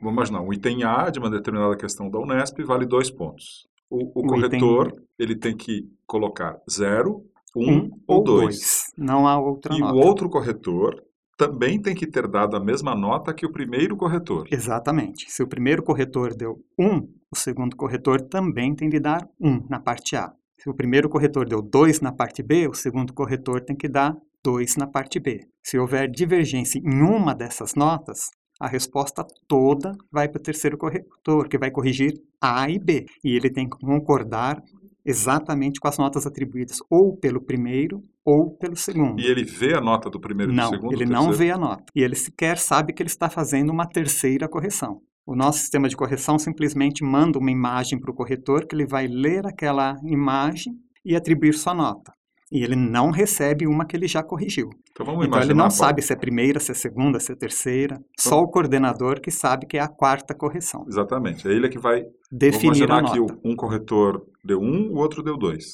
vamos 0.00 0.14
imaginar, 0.14 0.40
um 0.40 0.52
item 0.52 0.84
A 0.84 1.10
de 1.10 1.18
uma 1.18 1.28
determinada 1.28 1.76
questão 1.76 2.08
da 2.08 2.20
Unesp 2.20 2.62
vale 2.62 2.86
dois 2.86 3.10
pontos. 3.10 3.66
O, 3.92 4.20
o 4.20 4.24
O 4.24 4.26
corretor, 4.26 4.88
item- 4.88 5.04
ele 5.18 5.36
tem 5.36 5.56
que 5.56 5.86
colocar 6.06 6.56
0, 6.70 7.24
1 7.54 7.70
Um 7.70 7.90
ou 8.06 8.22
2. 8.24 8.40
dois. 8.46 8.82
Não 8.96 9.26
há 9.28 9.38
outra 9.38 9.74
E 9.74 9.78
nota. 9.78 9.94
o 9.94 9.98
outro 9.98 10.30
corretor 10.30 10.94
também 11.36 11.80
tem 11.80 11.94
que 11.94 12.06
ter 12.06 12.26
dado 12.28 12.56
a 12.56 12.60
mesma 12.64 12.94
nota 12.94 13.34
que 13.34 13.44
o 13.44 13.52
primeiro 13.52 13.96
corretor. 13.96 14.46
Exatamente. 14.50 15.30
Se 15.30 15.42
o 15.42 15.46
primeiro 15.48 15.82
corretor 15.82 16.34
deu 16.34 16.56
1, 16.78 17.00
o 17.30 17.36
segundo 17.36 17.76
corretor 17.76 18.20
também 18.22 18.74
tem 18.74 18.88
de 18.88 18.98
dar 19.00 19.28
1 19.40 19.66
na 19.68 19.78
parte 19.80 20.16
A. 20.16 20.32
Se 20.58 20.70
o 20.70 20.74
primeiro 20.74 21.08
corretor 21.08 21.46
deu 21.48 21.60
2 21.60 22.00
na 22.00 22.12
parte 22.12 22.42
B, 22.42 22.68
o 22.68 22.74
segundo 22.74 23.12
corretor 23.12 23.60
tem 23.60 23.74
que 23.76 23.88
dar 23.88 24.14
2 24.44 24.76
na 24.76 24.86
parte 24.86 25.18
B. 25.20 25.40
Se 25.62 25.78
houver 25.78 26.08
divergência 26.10 26.78
em 26.78 27.02
uma 27.02 27.34
dessas 27.34 27.74
notas, 27.74 28.30
a 28.62 28.68
resposta 28.68 29.26
toda 29.48 29.92
vai 30.08 30.28
para 30.28 30.38
o 30.38 30.42
terceiro 30.42 30.78
corretor, 30.78 31.48
que 31.48 31.58
vai 31.58 31.68
corrigir 31.68 32.14
A 32.40 32.70
e 32.70 32.78
B. 32.78 33.06
E 33.24 33.34
ele 33.34 33.50
tem 33.50 33.68
que 33.68 33.76
concordar 33.76 34.62
exatamente 35.04 35.80
com 35.80 35.88
as 35.88 35.98
notas 35.98 36.26
atribuídas 36.28 36.78
ou 36.88 37.16
pelo 37.16 37.40
primeiro 37.40 38.00
ou 38.24 38.56
pelo 38.56 38.76
segundo. 38.76 39.20
E 39.20 39.26
ele 39.26 39.42
vê 39.42 39.74
a 39.74 39.80
nota 39.80 40.08
do 40.08 40.20
primeiro 40.20 40.52
e 40.52 40.54
do 40.54 40.56
Não, 40.56 40.70
segundo? 40.70 40.92
ele 40.92 41.06
do 41.06 41.10
não 41.10 41.32
vê 41.32 41.50
a 41.50 41.58
nota. 41.58 41.82
E 41.92 42.00
ele 42.04 42.14
sequer 42.14 42.56
sabe 42.56 42.92
que 42.92 43.02
ele 43.02 43.10
está 43.10 43.28
fazendo 43.28 43.70
uma 43.70 43.84
terceira 43.84 44.48
correção. 44.48 45.00
O 45.26 45.34
nosso 45.34 45.58
sistema 45.58 45.88
de 45.88 45.96
correção 45.96 46.38
simplesmente 46.38 47.02
manda 47.02 47.40
uma 47.40 47.50
imagem 47.50 47.98
para 47.98 48.12
o 48.12 48.14
corretor, 48.14 48.64
que 48.64 48.76
ele 48.76 48.86
vai 48.86 49.08
ler 49.08 49.44
aquela 49.44 49.96
imagem 50.04 50.72
e 51.04 51.16
atribuir 51.16 51.54
sua 51.54 51.74
nota. 51.74 52.12
E 52.52 52.62
ele 52.62 52.76
não 52.76 53.10
recebe 53.10 53.66
uma 53.66 53.86
que 53.86 53.96
ele 53.96 54.06
já 54.06 54.22
corrigiu. 54.22 54.68
Então 54.90 55.06
vamos 55.06 55.26
Então 55.26 55.40
ele 55.40 55.54
não 55.54 55.68
Paulo, 55.68 55.70
sabe 55.72 56.02
se 56.02 56.12
é 56.12 56.16
primeira, 56.16 56.60
se 56.60 56.70
é 56.70 56.74
segunda, 56.74 57.18
se 57.18 57.32
é 57.32 57.34
terceira. 57.34 57.98
Só 58.18 58.40
o 58.40 58.48
coordenador 58.48 59.20
que 59.20 59.30
sabe 59.30 59.66
que 59.66 59.78
é 59.78 59.80
a 59.80 59.88
quarta 59.88 60.34
correção. 60.34 60.84
Exatamente. 60.86 61.48
É 61.48 61.50
ele 61.50 61.68
que 61.68 61.78
vai 61.78 62.00
Vamos 62.02 62.12
Definir 62.30 62.64
a 62.90 62.98
imaginar 62.98 63.12
que 63.12 63.18
nota. 63.18 63.34
o- 63.42 63.50
um 63.52 63.56
corretor 63.56 64.22
deu 64.44 64.58
um, 64.60 64.90
o 64.92 64.96
outro 64.98 65.22
deu 65.22 65.36
dois. 65.38 65.64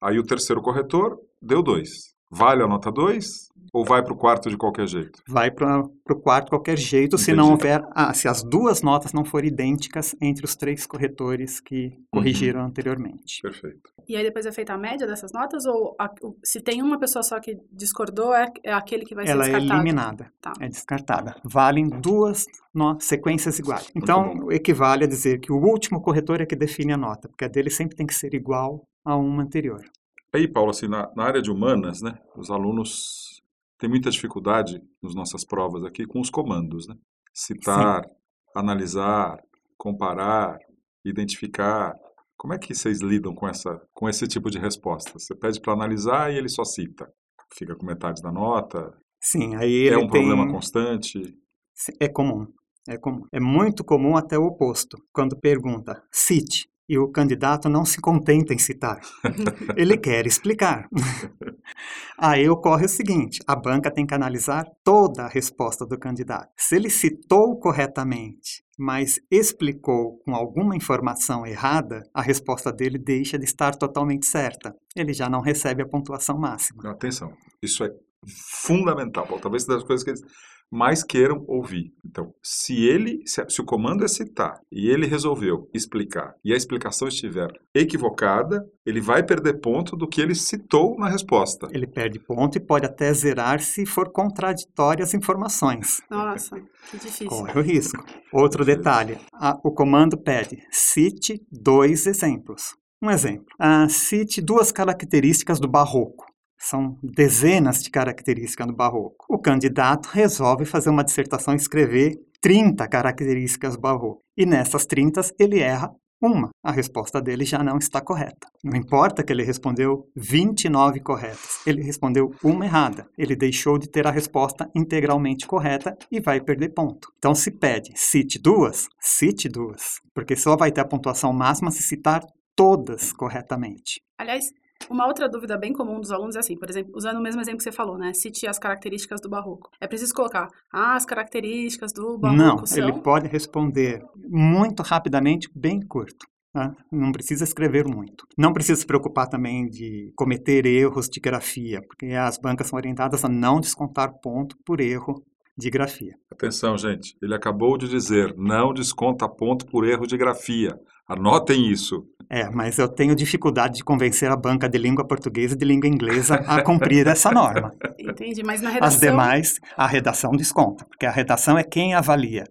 Aí 0.00 0.18
o 0.18 0.22
terceiro 0.24 0.62
corretor 0.62 1.16
deu 1.40 1.62
dois. 1.62 1.88
Vale 2.30 2.62
a 2.62 2.66
nota 2.66 2.90
2 2.90 3.26
ou 3.72 3.84
vai 3.84 4.02
para 4.02 4.12
o 4.12 4.16
quarto 4.16 4.50
de 4.50 4.56
qualquer 4.56 4.86
jeito? 4.86 5.22
Vai 5.26 5.50
para 5.50 5.80
o 5.82 6.14
quarto 6.20 6.44
de 6.46 6.50
qualquer 6.50 6.76
jeito, 6.76 7.16
se 7.16 7.32
não 7.32 7.50
houver. 7.52 7.82
Ah, 7.94 8.12
se 8.12 8.28
as 8.28 8.42
duas 8.42 8.82
notas 8.82 9.12
não 9.12 9.24
forem 9.24 9.48
idênticas 9.50 10.14
entre 10.20 10.44
os 10.44 10.54
três 10.54 10.86
corretores 10.86 11.58
que 11.60 11.86
Uhum. 11.86 12.04
corrigiram 12.20 12.60
anteriormente. 12.64 13.40
Perfeito. 13.40 13.90
E 14.08 14.16
aí 14.16 14.22
depois 14.24 14.44
é 14.46 14.52
feita 14.52 14.74
a 14.74 14.78
média 14.78 15.06
dessas 15.06 15.32
notas? 15.32 15.64
Ou 15.64 15.94
a- 15.98 16.10
se 16.44 16.60
tem 16.60 16.82
uma 16.82 16.98
pessoa 16.98 17.22
só 17.22 17.40
que 17.40 17.56
discordou, 17.72 18.34
é, 18.34 18.46
é 18.64 18.72
aquele 18.72 19.04
que 19.04 19.14
vai 19.14 19.26
Ela 19.26 19.44
ser 19.44 19.50
é 19.50 19.52
descartado? 19.54 19.80
eliminada, 19.80 20.32
Tá. 20.40 20.52
é 20.60 20.68
descartada. 20.68 21.36
Valem 21.44 21.88
duas 21.88 22.44
no- 22.74 22.98
sequências 23.00 23.58
iguais. 23.58 23.90
Então, 23.94 24.36
bom. 24.36 24.52
equivale 24.52 25.04
a 25.04 25.08
dizer 25.08 25.38
que 25.40 25.50
o 25.52 25.56
último 25.56 26.00
corretor 26.02 26.40
é 26.40 26.46
que 26.46 26.56
define 26.56 26.92
a 26.92 26.96
nota, 26.96 27.28
porque 27.28 27.44
a 27.44 27.48
dele 27.48 27.70
sempre 27.70 27.96
tem 27.96 28.06
que 28.06 28.14
ser 28.14 28.34
igual 28.34 28.86
a 29.04 29.16
uma 29.16 29.42
anterior. 29.42 29.80
Aí, 30.34 30.48
Paulo, 30.48 30.70
assim, 30.70 30.88
na, 30.88 31.10
na 31.14 31.24
área 31.24 31.42
de 31.42 31.50
humanas, 31.50 32.00
né, 32.02 32.14
os 32.36 32.50
alunos 32.50 33.31
têm 33.82 33.90
muita 33.90 34.10
dificuldade 34.10 34.80
nas 35.02 35.12
nossas 35.12 35.44
provas 35.44 35.84
aqui 35.84 36.06
com 36.06 36.20
os 36.20 36.30
comandos, 36.30 36.86
né? 36.86 36.94
Citar, 37.34 38.08
analisar, 38.54 39.42
comparar, 39.76 40.56
identificar. 41.04 41.92
Como 42.36 42.54
é 42.54 42.58
que 42.58 42.72
vocês 42.72 43.00
lidam 43.00 43.34
com, 43.34 43.48
essa, 43.48 43.82
com 43.92 44.08
esse 44.08 44.28
tipo 44.28 44.50
de 44.50 44.58
resposta? 44.58 45.18
Você 45.18 45.34
pede 45.34 45.60
para 45.60 45.72
analisar 45.72 46.32
e 46.32 46.38
ele 46.38 46.48
só 46.48 46.64
cita. 46.64 47.12
Fica 47.52 47.74
com 47.74 47.84
metade 47.84 48.22
da 48.22 48.30
nota? 48.30 48.96
Sim, 49.20 49.56
aí 49.56 49.72
ele 49.72 49.96
é 49.96 49.98
um 49.98 50.02
tem... 50.02 50.10
problema 50.10 50.48
constante? 50.48 51.36
É 51.98 52.08
comum, 52.08 52.46
é 52.88 52.96
comum. 52.96 53.26
É 53.32 53.40
muito 53.40 53.82
comum 53.82 54.16
até 54.16 54.38
o 54.38 54.44
oposto. 54.44 54.96
Quando 55.12 55.36
pergunta, 55.36 56.04
cite, 56.12 56.68
e 56.92 56.98
o 56.98 57.08
candidato 57.08 57.70
não 57.70 57.86
se 57.86 58.02
contenta 58.02 58.52
em 58.52 58.58
citar. 58.58 59.00
Ele 59.78 59.96
quer 59.96 60.26
explicar. 60.26 60.90
Aí 62.18 62.46
ocorre 62.50 62.84
o 62.84 62.88
seguinte: 62.88 63.38
a 63.46 63.56
banca 63.56 63.90
tem 63.90 64.04
que 64.04 64.12
analisar 64.12 64.66
toda 64.84 65.22
a 65.22 65.28
resposta 65.28 65.86
do 65.86 65.98
candidato. 65.98 66.50
Se 66.54 66.76
ele 66.76 66.90
citou 66.90 67.58
corretamente, 67.58 68.62
mas 68.78 69.18
explicou 69.30 70.18
com 70.18 70.34
alguma 70.34 70.76
informação 70.76 71.46
errada, 71.46 72.02
a 72.12 72.20
resposta 72.20 72.70
dele 72.70 72.98
deixa 72.98 73.38
de 73.38 73.46
estar 73.46 73.74
totalmente 73.74 74.26
certa. 74.26 74.76
Ele 74.94 75.14
já 75.14 75.30
não 75.30 75.40
recebe 75.40 75.82
a 75.82 75.88
pontuação 75.88 76.38
máxima. 76.38 76.90
Atenção, 76.90 77.32
isso 77.62 77.84
é 77.84 77.90
fundamental. 78.66 79.26
Talvez 79.40 79.64
das 79.64 79.82
coisas 79.82 80.04
que 80.04 80.10
eles 80.10 80.22
mais 80.72 81.04
queiram 81.04 81.44
ouvir. 81.46 81.92
Então, 82.02 82.32
se 82.42 82.82
ele, 82.86 83.22
se, 83.26 83.44
se, 83.46 83.60
o 83.60 83.64
comando 83.64 84.04
é 84.04 84.08
citar 84.08 84.58
e 84.72 84.88
ele 84.88 85.06
resolveu 85.06 85.68
explicar 85.74 86.34
e 86.42 86.52
a 86.52 86.56
explicação 86.56 87.08
estiver 87.08 87.48
equivocada, 87.74 88.64
ele 88.86 89.00
vai 89.00 89.22
perder 89.22 89.60
ponto 89.60 89.94
do 89.94 90.08
que 90.08 90.20
ele 90.20 90.34
citou 90.34 90.96
na 90.98 91.10
resposta. 91.10 91.68
Ele 91.70 91.86
perde 91.86 92.18
ponto 92.18 92.56
e 92.56 92.60
pode 92.60 92.86
até 92.86 93.12
zerar 93.12 93.60
se 93.60 93.84
for 93.84 94.10
contraditória 94.10 95.04
as 95.04 95.12
informações. 95.12 96.00
Nossa, 96.10 96.58
que 96.90 96.96
difícil. 96.96 97.26
Corre 97.26 97.58
o 97.58 97.62
risco. 97.62 98.02
Outro 98.32 98.64
detalhe: 98.64 99.18
a, 99.34 99.58
o 99.62 99.70
comando 99.70 100.16
pede 100.16 100.58
cite 100.70 101.42
dois 101.50 102.06
exemplos. 102.06 102.74
Um 103.02 103.10
exemplo: 103.10 103.44
ah, 103.58 103.88
cite 103.90 104.40
duas 104.40 104.72
características 104.72 105.60
do 105.60 105.68
barroco. 105.68 106.31
São 106.62 106.96
dezenas 107.02 107.82
de 107.82 107.90
características 107.90 108.68
do 108.68 108.72
barroco. 108.72 109.26
O 109.28 109.38
candidato 109.38 110.06
resolve 110.06 110.64
fazer 110.64 110.90
uma 110.90 111.02
dissertação 111.02 111.54
e 111.54 111.56
escrever 111.56 112.14
30 112.40 112.86
características 112.86 113.74
barroco. 113.74 114.22
E 114.36 114.46
nessas 114.46 114.86
30 114.86 115.20
ele 115.40 115.58
erra 115.58 115.92
uma. 116.22 116.50
A 116.62 116.70
resposta 116.70 117.20
dele 117.20 117.44
já 117.44 117.64
não 117.64 117.78
está 117.78 118.00
correta. 118.00 118.46
Não 118.62 118.78
importa 118.78 119.24
que 119.24 119.32
ele 119.32 119.42
respondeu 119.42 120.06
29 120.14 121.00
corretas, 121.00 121.60
ele 121.66 121.82
respondeu 121.82 122.32
uma 122.44 122.64
errada. 122.64 123.08
Ele 123.18 123.34
deixou 123.34 123.76
de 123.76 123.88
ter 123.88 124.06
a 124.06 124.12
resposta 124.12 124.70
integralmente 124.72 125.48
correta 125.48 125.96
e 126.12 126.20
vai 126.20 126.40
perder 126.40 126.68
ponto. 126.68 127.08
Então, 127.18 127.34
se 127.34 127.50
pede 127.50 127.92
cite 127.96 128.38
duas, 128.38 128.88
cite 129.00 129.48
duas, 129.48 130.00
porque 130.14 130.36
só 130.36 130.56
vai 130.56 130.70
ter 130.70 130.82
a 130.82 130.86
pontuação 130.86 131.32
máxima 131.32 131.72
se 131.72 131.82
citar 131.82 132.24
todas 132.54 133.12
corretamente. 133.12 134.00
Aliás, 134.16 134.44
uma 134.88 135.06
outra 135.06 135.28
dúvida 135.28 135.56
bem 135.56 135.72
comum 135.72 136.00
dos 136.00 136.10
alunos 136.10 136.36
é 136.36 136.38
assim, 136.38 136.56
por 136.56 136.68
exemplo, 136.68 136.92
usando 136.94 137.18
o 137.18 137.22
mesmo 137.22 137.40
exemplo 137.40 137.58
que 137.58 137.64
você 137.64 137.72
falou, 137.72 137.98
né? 137.98 138.12
Cite 138.12 138.46
as 138.46 138.58
características 138.58 139.20
do 139.20 139.28
barroco. 139.28 139.70
É 139.80 139.86
preciso 139.86 140.14
colocar 140.14 140.48
ah, 140.72 140.94
as 140.94 141.04
características 141.04 141.92
do 141.92 142.18
barroco 142.18 142.42
Não, 142.42 142.66
são... 142.66 142.82
ele 142.82 143.00
pode 143.00 143.28
responder 143.28 144.02
muito 144.16 144.82
rapidamente, 144.82 145.48
bem 145.54 145.80
curto. 145.80 146.26
Tá? 146.52 146.70
Não 146.90 147.12
precisa 147.12 147.44
escrever 147.44 147.86
muito. 147.86 148.26
Não 148.36 148.52
precisa 148.52 148.78
se 148.78 148.86
preocupar 148.86 149.26
também 149.26 149.66
de 149.66 150.12
cometer 150.14 150.66
erros 150.66 151.08
de 151.08 151.18
grafia, 151.18 151.80
porque 151.80 152.14
as 152.14 152.36
bancas 152.36 152.66
são 152.66 152.76
orientadas 152.76 153.24
a 153.24 153.28
não 153.28 153.58
descontar 153.58 154.12
ponto 154.22 154.54
por 154.64 154.80
erro 154.80 155.24
de 155.56 155.70
grafia. 155.70 156.14
Atenção, 156.30 156.76
gente. 156.76 157.16
Ele 157.22 157.34
acabou 157.34 157.78
de 157.78 157.88
dizer: 157.88 158.34
não 158.36 158.72
desconta 158.72 159.28
ponto 159.28 159.64
por 159.66 159.86
erro 159.86 160.06
de 160.06 160.16
grafia. 160.16 160.78
Anotem 161.08 161.70
isso. 161.70 162.04
É, 162.30 162.48
mas 162.48 162.78
eu 162.78 162.88
tenho 162.88 163.14
dificuldade 163.14 163.76
de 163.76 163.84
convencer 163.84 164.30
a 164.30 164.36
banca 164.36 164.68
de 164.68 164.78
língua 164.78 165.06
portuguesa 165.06 165.54
e 165.54 165.58
de 165.58 165.64
língua 165.64 165.88
inglesa 165.88 166.36
a 166.36 166.62
cumprir 166.62 167.06
essa 167.06 167.30
norma. 167.30 167.72
Entendi, 167.98 168.42
mas 168.42 168.62
na 168.62 168.70
redação... 168.70 168.94
As 168.94 169.00
demais, 169.00 169.60
a 169.76 169.86
redação 169.86 170.32
desconta, 170.32 170.84
porque 170.86 171.04
a 171.04 171.10
redação 171.10 171.58
é 171.58 171.62
quem 171.64 171.94
avalia. 171.94 172.44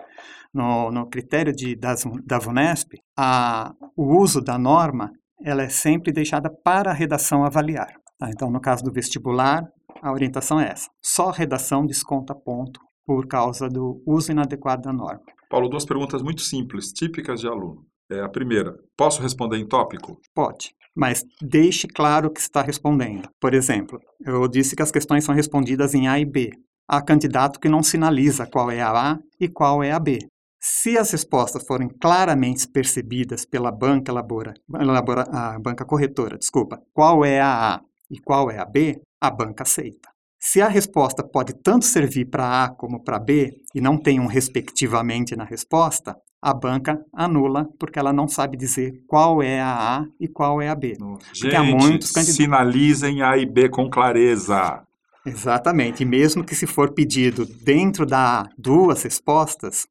No, 0.53 0.91
no 0.91 1.09
critério 1.09 1.51
de, 1.51 1.75
das, 1.75 2.03
da 2.25 2.37
VUNESP, 2.37 2.97
a, 3.17 3.71
o 3.95 4.17
uso 4.17 4.41
da 4.41 4.57
norma 4.57 5.09
ela 5.43 5.63
é 5.63 5.69
sempre 5.69 6.11
deixada 6.11 6.49
para 6.63 6.91
a 6.91 6.93
redação 6.93 7.43
avaliar. 7.43 7.93
Tá? 8.19 8.29
Então, 8.29 8.51
no 8.51 8.61
caso 8.61 8.83
do 8.83 8.91
vestibular, 8.91 9.63
a 10.01 10.11
orientação 10.11 10.59
é 10.59 10.69
essa. 10.69 10.89
Só 11.03 11.29
a 11.29 11.33
redação 11.33 11.85
desconta 11.85 12.35
ponto 12.35 12.79
por 13.05 13.27
causa 13.27 13.67
do 13.67 14.01
uso 14.05 14.31
inadequado 14.31 14.83
da 14.83 14.93
norma. 14.93 15.21
Paulo, 15.49 15.67
duas 15.67 15.85
perguntas 15.85 16.21
muito 16.21 16.41
simples, 16.41 16.91
típicas 16.91 17.41
de 17.41 17.47
aluno. 17.47 17.83
É, 18.11 18.19
a 18.19 18.27
primeira, 18.27 18.75
posso 18.97 19.21
responder 19.21 19.57
em 19.57 19.65
tópico? 19.65 20.19
Pode, 20.35 20.71
mas 20.93 21.23
deixe 21.41 21.87
claro 21.87 22.29
que 22.29 22.41
está 22.41 22.61
respondendo. 22.61 23.29
Por 23.39 23.53
exemplo, 23.53 23.99
eu 24.25 24.45
disse 24.49 24.75
que 24.75 24.83
as 24.83 24.91
questões 24.91 25.23
são 25.23 25.33
respondidas 25.33 25.93
em 25.93 26.09
A 26.09 26.19
e 26.19 26.25
B. 26.25 26.51
Há 26.89 27.01
candidato 27.01 27.57
que 27.57 27.69
não 27.69 27.81
sinaliza 27.81 28.45
qual 28.45 28.69
é 28.69 28.81
a 28.81 29.13
A 29.13 29.19
e 29.39 29.47
qual 29.47 29.81
é 29.81 29.93
a 29.93 29.99
B. 29.99 30.19
Se 30.59 30.97
as 30.97 31.09
respostas 31.11 31.65
forem 31.65 31.87
claramente 31.87 32.67
percebidas 32.67 33.45
pela 33.45 33.71
banca 33.71 34.11
elabora, 34.11 34.53
elabora, 34.79 35.23
a 35.31 35.57
banca 35.57 35.85
corretora, 35.85 36.37
desculpa, 36.37 36.79
qual 36.93 37.23
é 37.23 37.39
a 37.39 37.75
A 37.75 37.81
e 38.11 38.19
qual 38.19 38.51
é 38.51 38.59
a 38.59 38.65
B, 38.65 39.01
a 39.21 39.31
banca 39.31 39.63
aceita. 39.63 40.09
Se 40.37 40.61
a 40.61 40.67
resposta 40.67 41.23
pode 41.23 41.53
tanto 41.63 41.85
servir 41.85 42.25
para 42.25 42.65
A 42.65 42.69
como 42.69 43.01
para 43.03 43.19
B 43.19 43.51
e 43.73 43.79
não 43.79 43.97
tem 43.97 44.19
um 44.19 44.25
respectivamente 44.25 45.35
na 45.35 45.45
resposta, 45.45 46.15
a 46.41 46.53
banca 46.53 46.99
anula 47.13 47.69
porque 47.77 47.99
ela 47.99 48.11
não 48.11 48.27
sabe 48.27 48.57
dizer 48.57 49.03
qual 49.07 49.43
é 49.43 49.61
a 49.61 49.99
A 49.99 50.05
e 50.19 50.27
qual 50.27 50.61
é 50.61 50.69
a 50.69 50.75
B. 50.75 50.97
Gente, 51.31 51.55
há 51.55 51.63
muitos 51.63 52.11
candidatos... 52.11 52.35
sinalizem 52.35 53.21
A 53.21 53.37
e 53.37 53.45
B 53.45 53.69
com 53.69 53.89
clareza. 53.89 54.81
Exatamente. 55.25 56.01
E 56.01 56.05
mesmo 56.05 56.43
que 56.43 56.55
se 56.55 56.65
for 56.65 56.93
pedido 56.93 57.45
dentro 57.45 58.05
da 58.05 58.41
A 58.41 58.49
duas 58.57 59.03
respostas, 59.03 59.87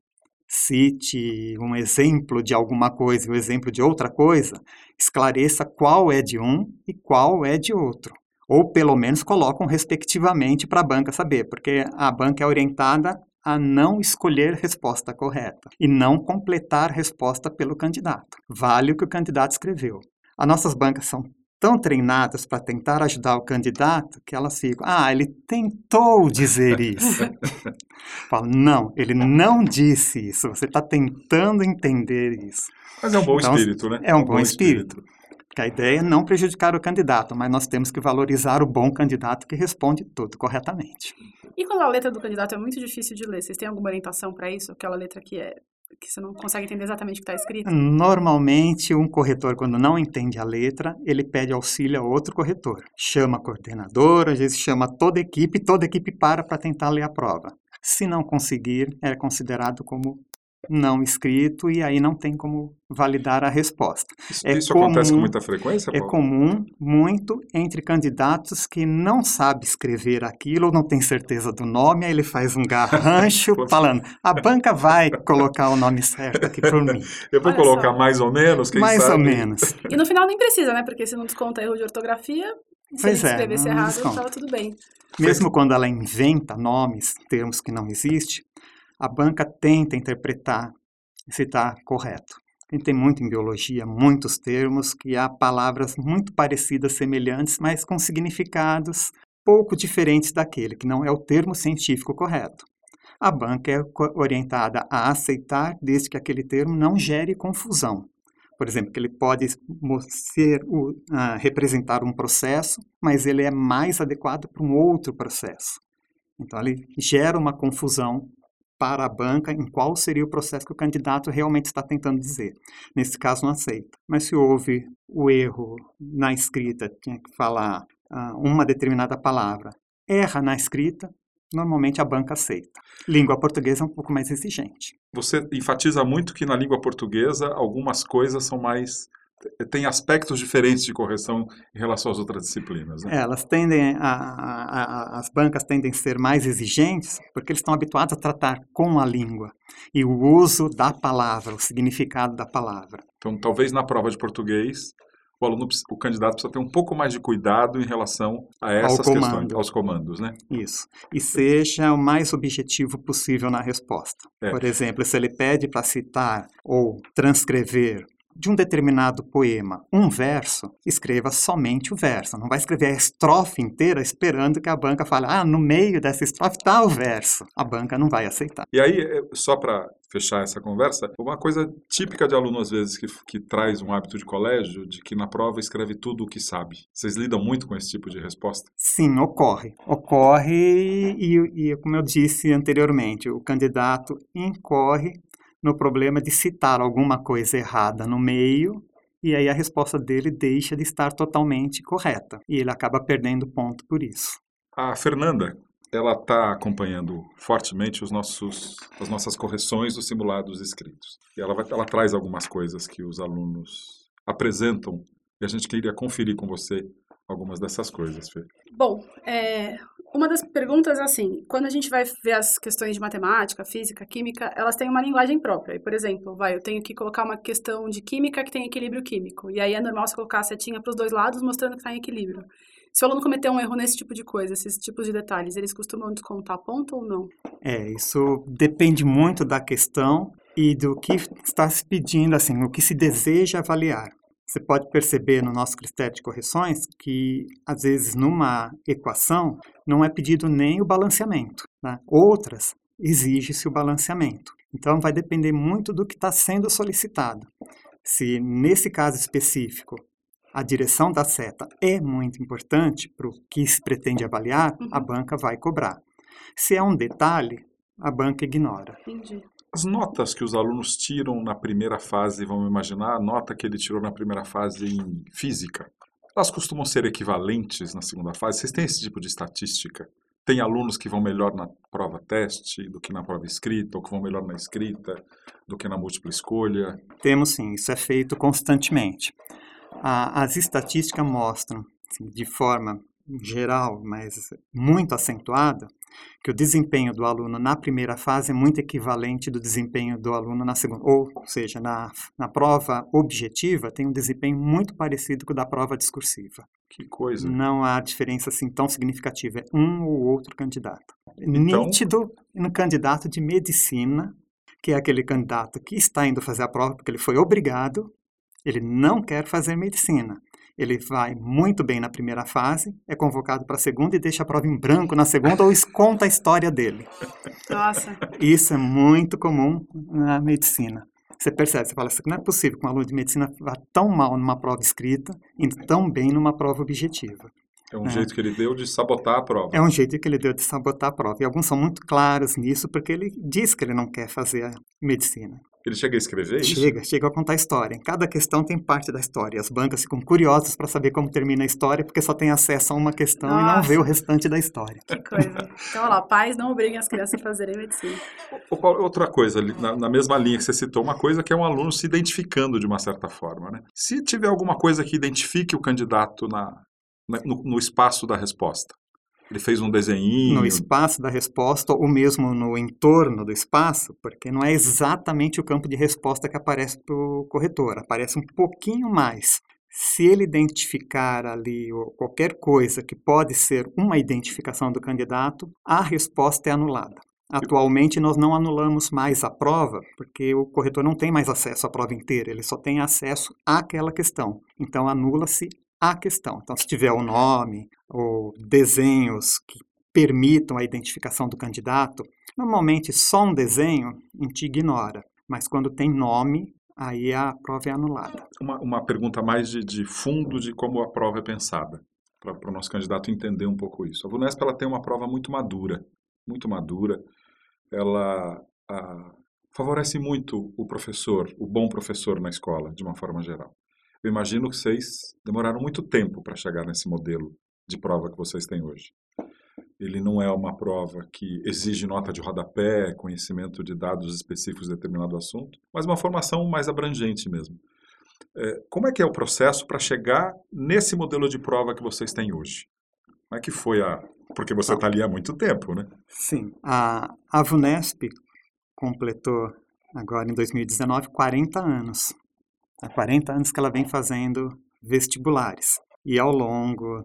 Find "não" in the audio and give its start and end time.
13.59-14.01, 15.89-16.19, 28.47-28.93, 29.13-29.63, 36.03-36.25, 46.21-46.33, 49.79-49.99, 58.07-58.23, 60.69-61.03, 62.01-62.15, 68.85-69.23, 70.73-70.83, 81.17-81.25, 87.73-87.87, 100.87-101.03, 106.77-106.99, 123.45-123.53, 172.39-172.49, 177.99-178.09, 237.07-237.29, 249.87-250.05, 307.49-307.85, 318.81-319.23, 332.27-332.37, 343.95-344.11, 353.53-353.77, 356.57-356.73, 374.51-374.63, 388.37-388.55, 391.03-391.17, 430.21-430.41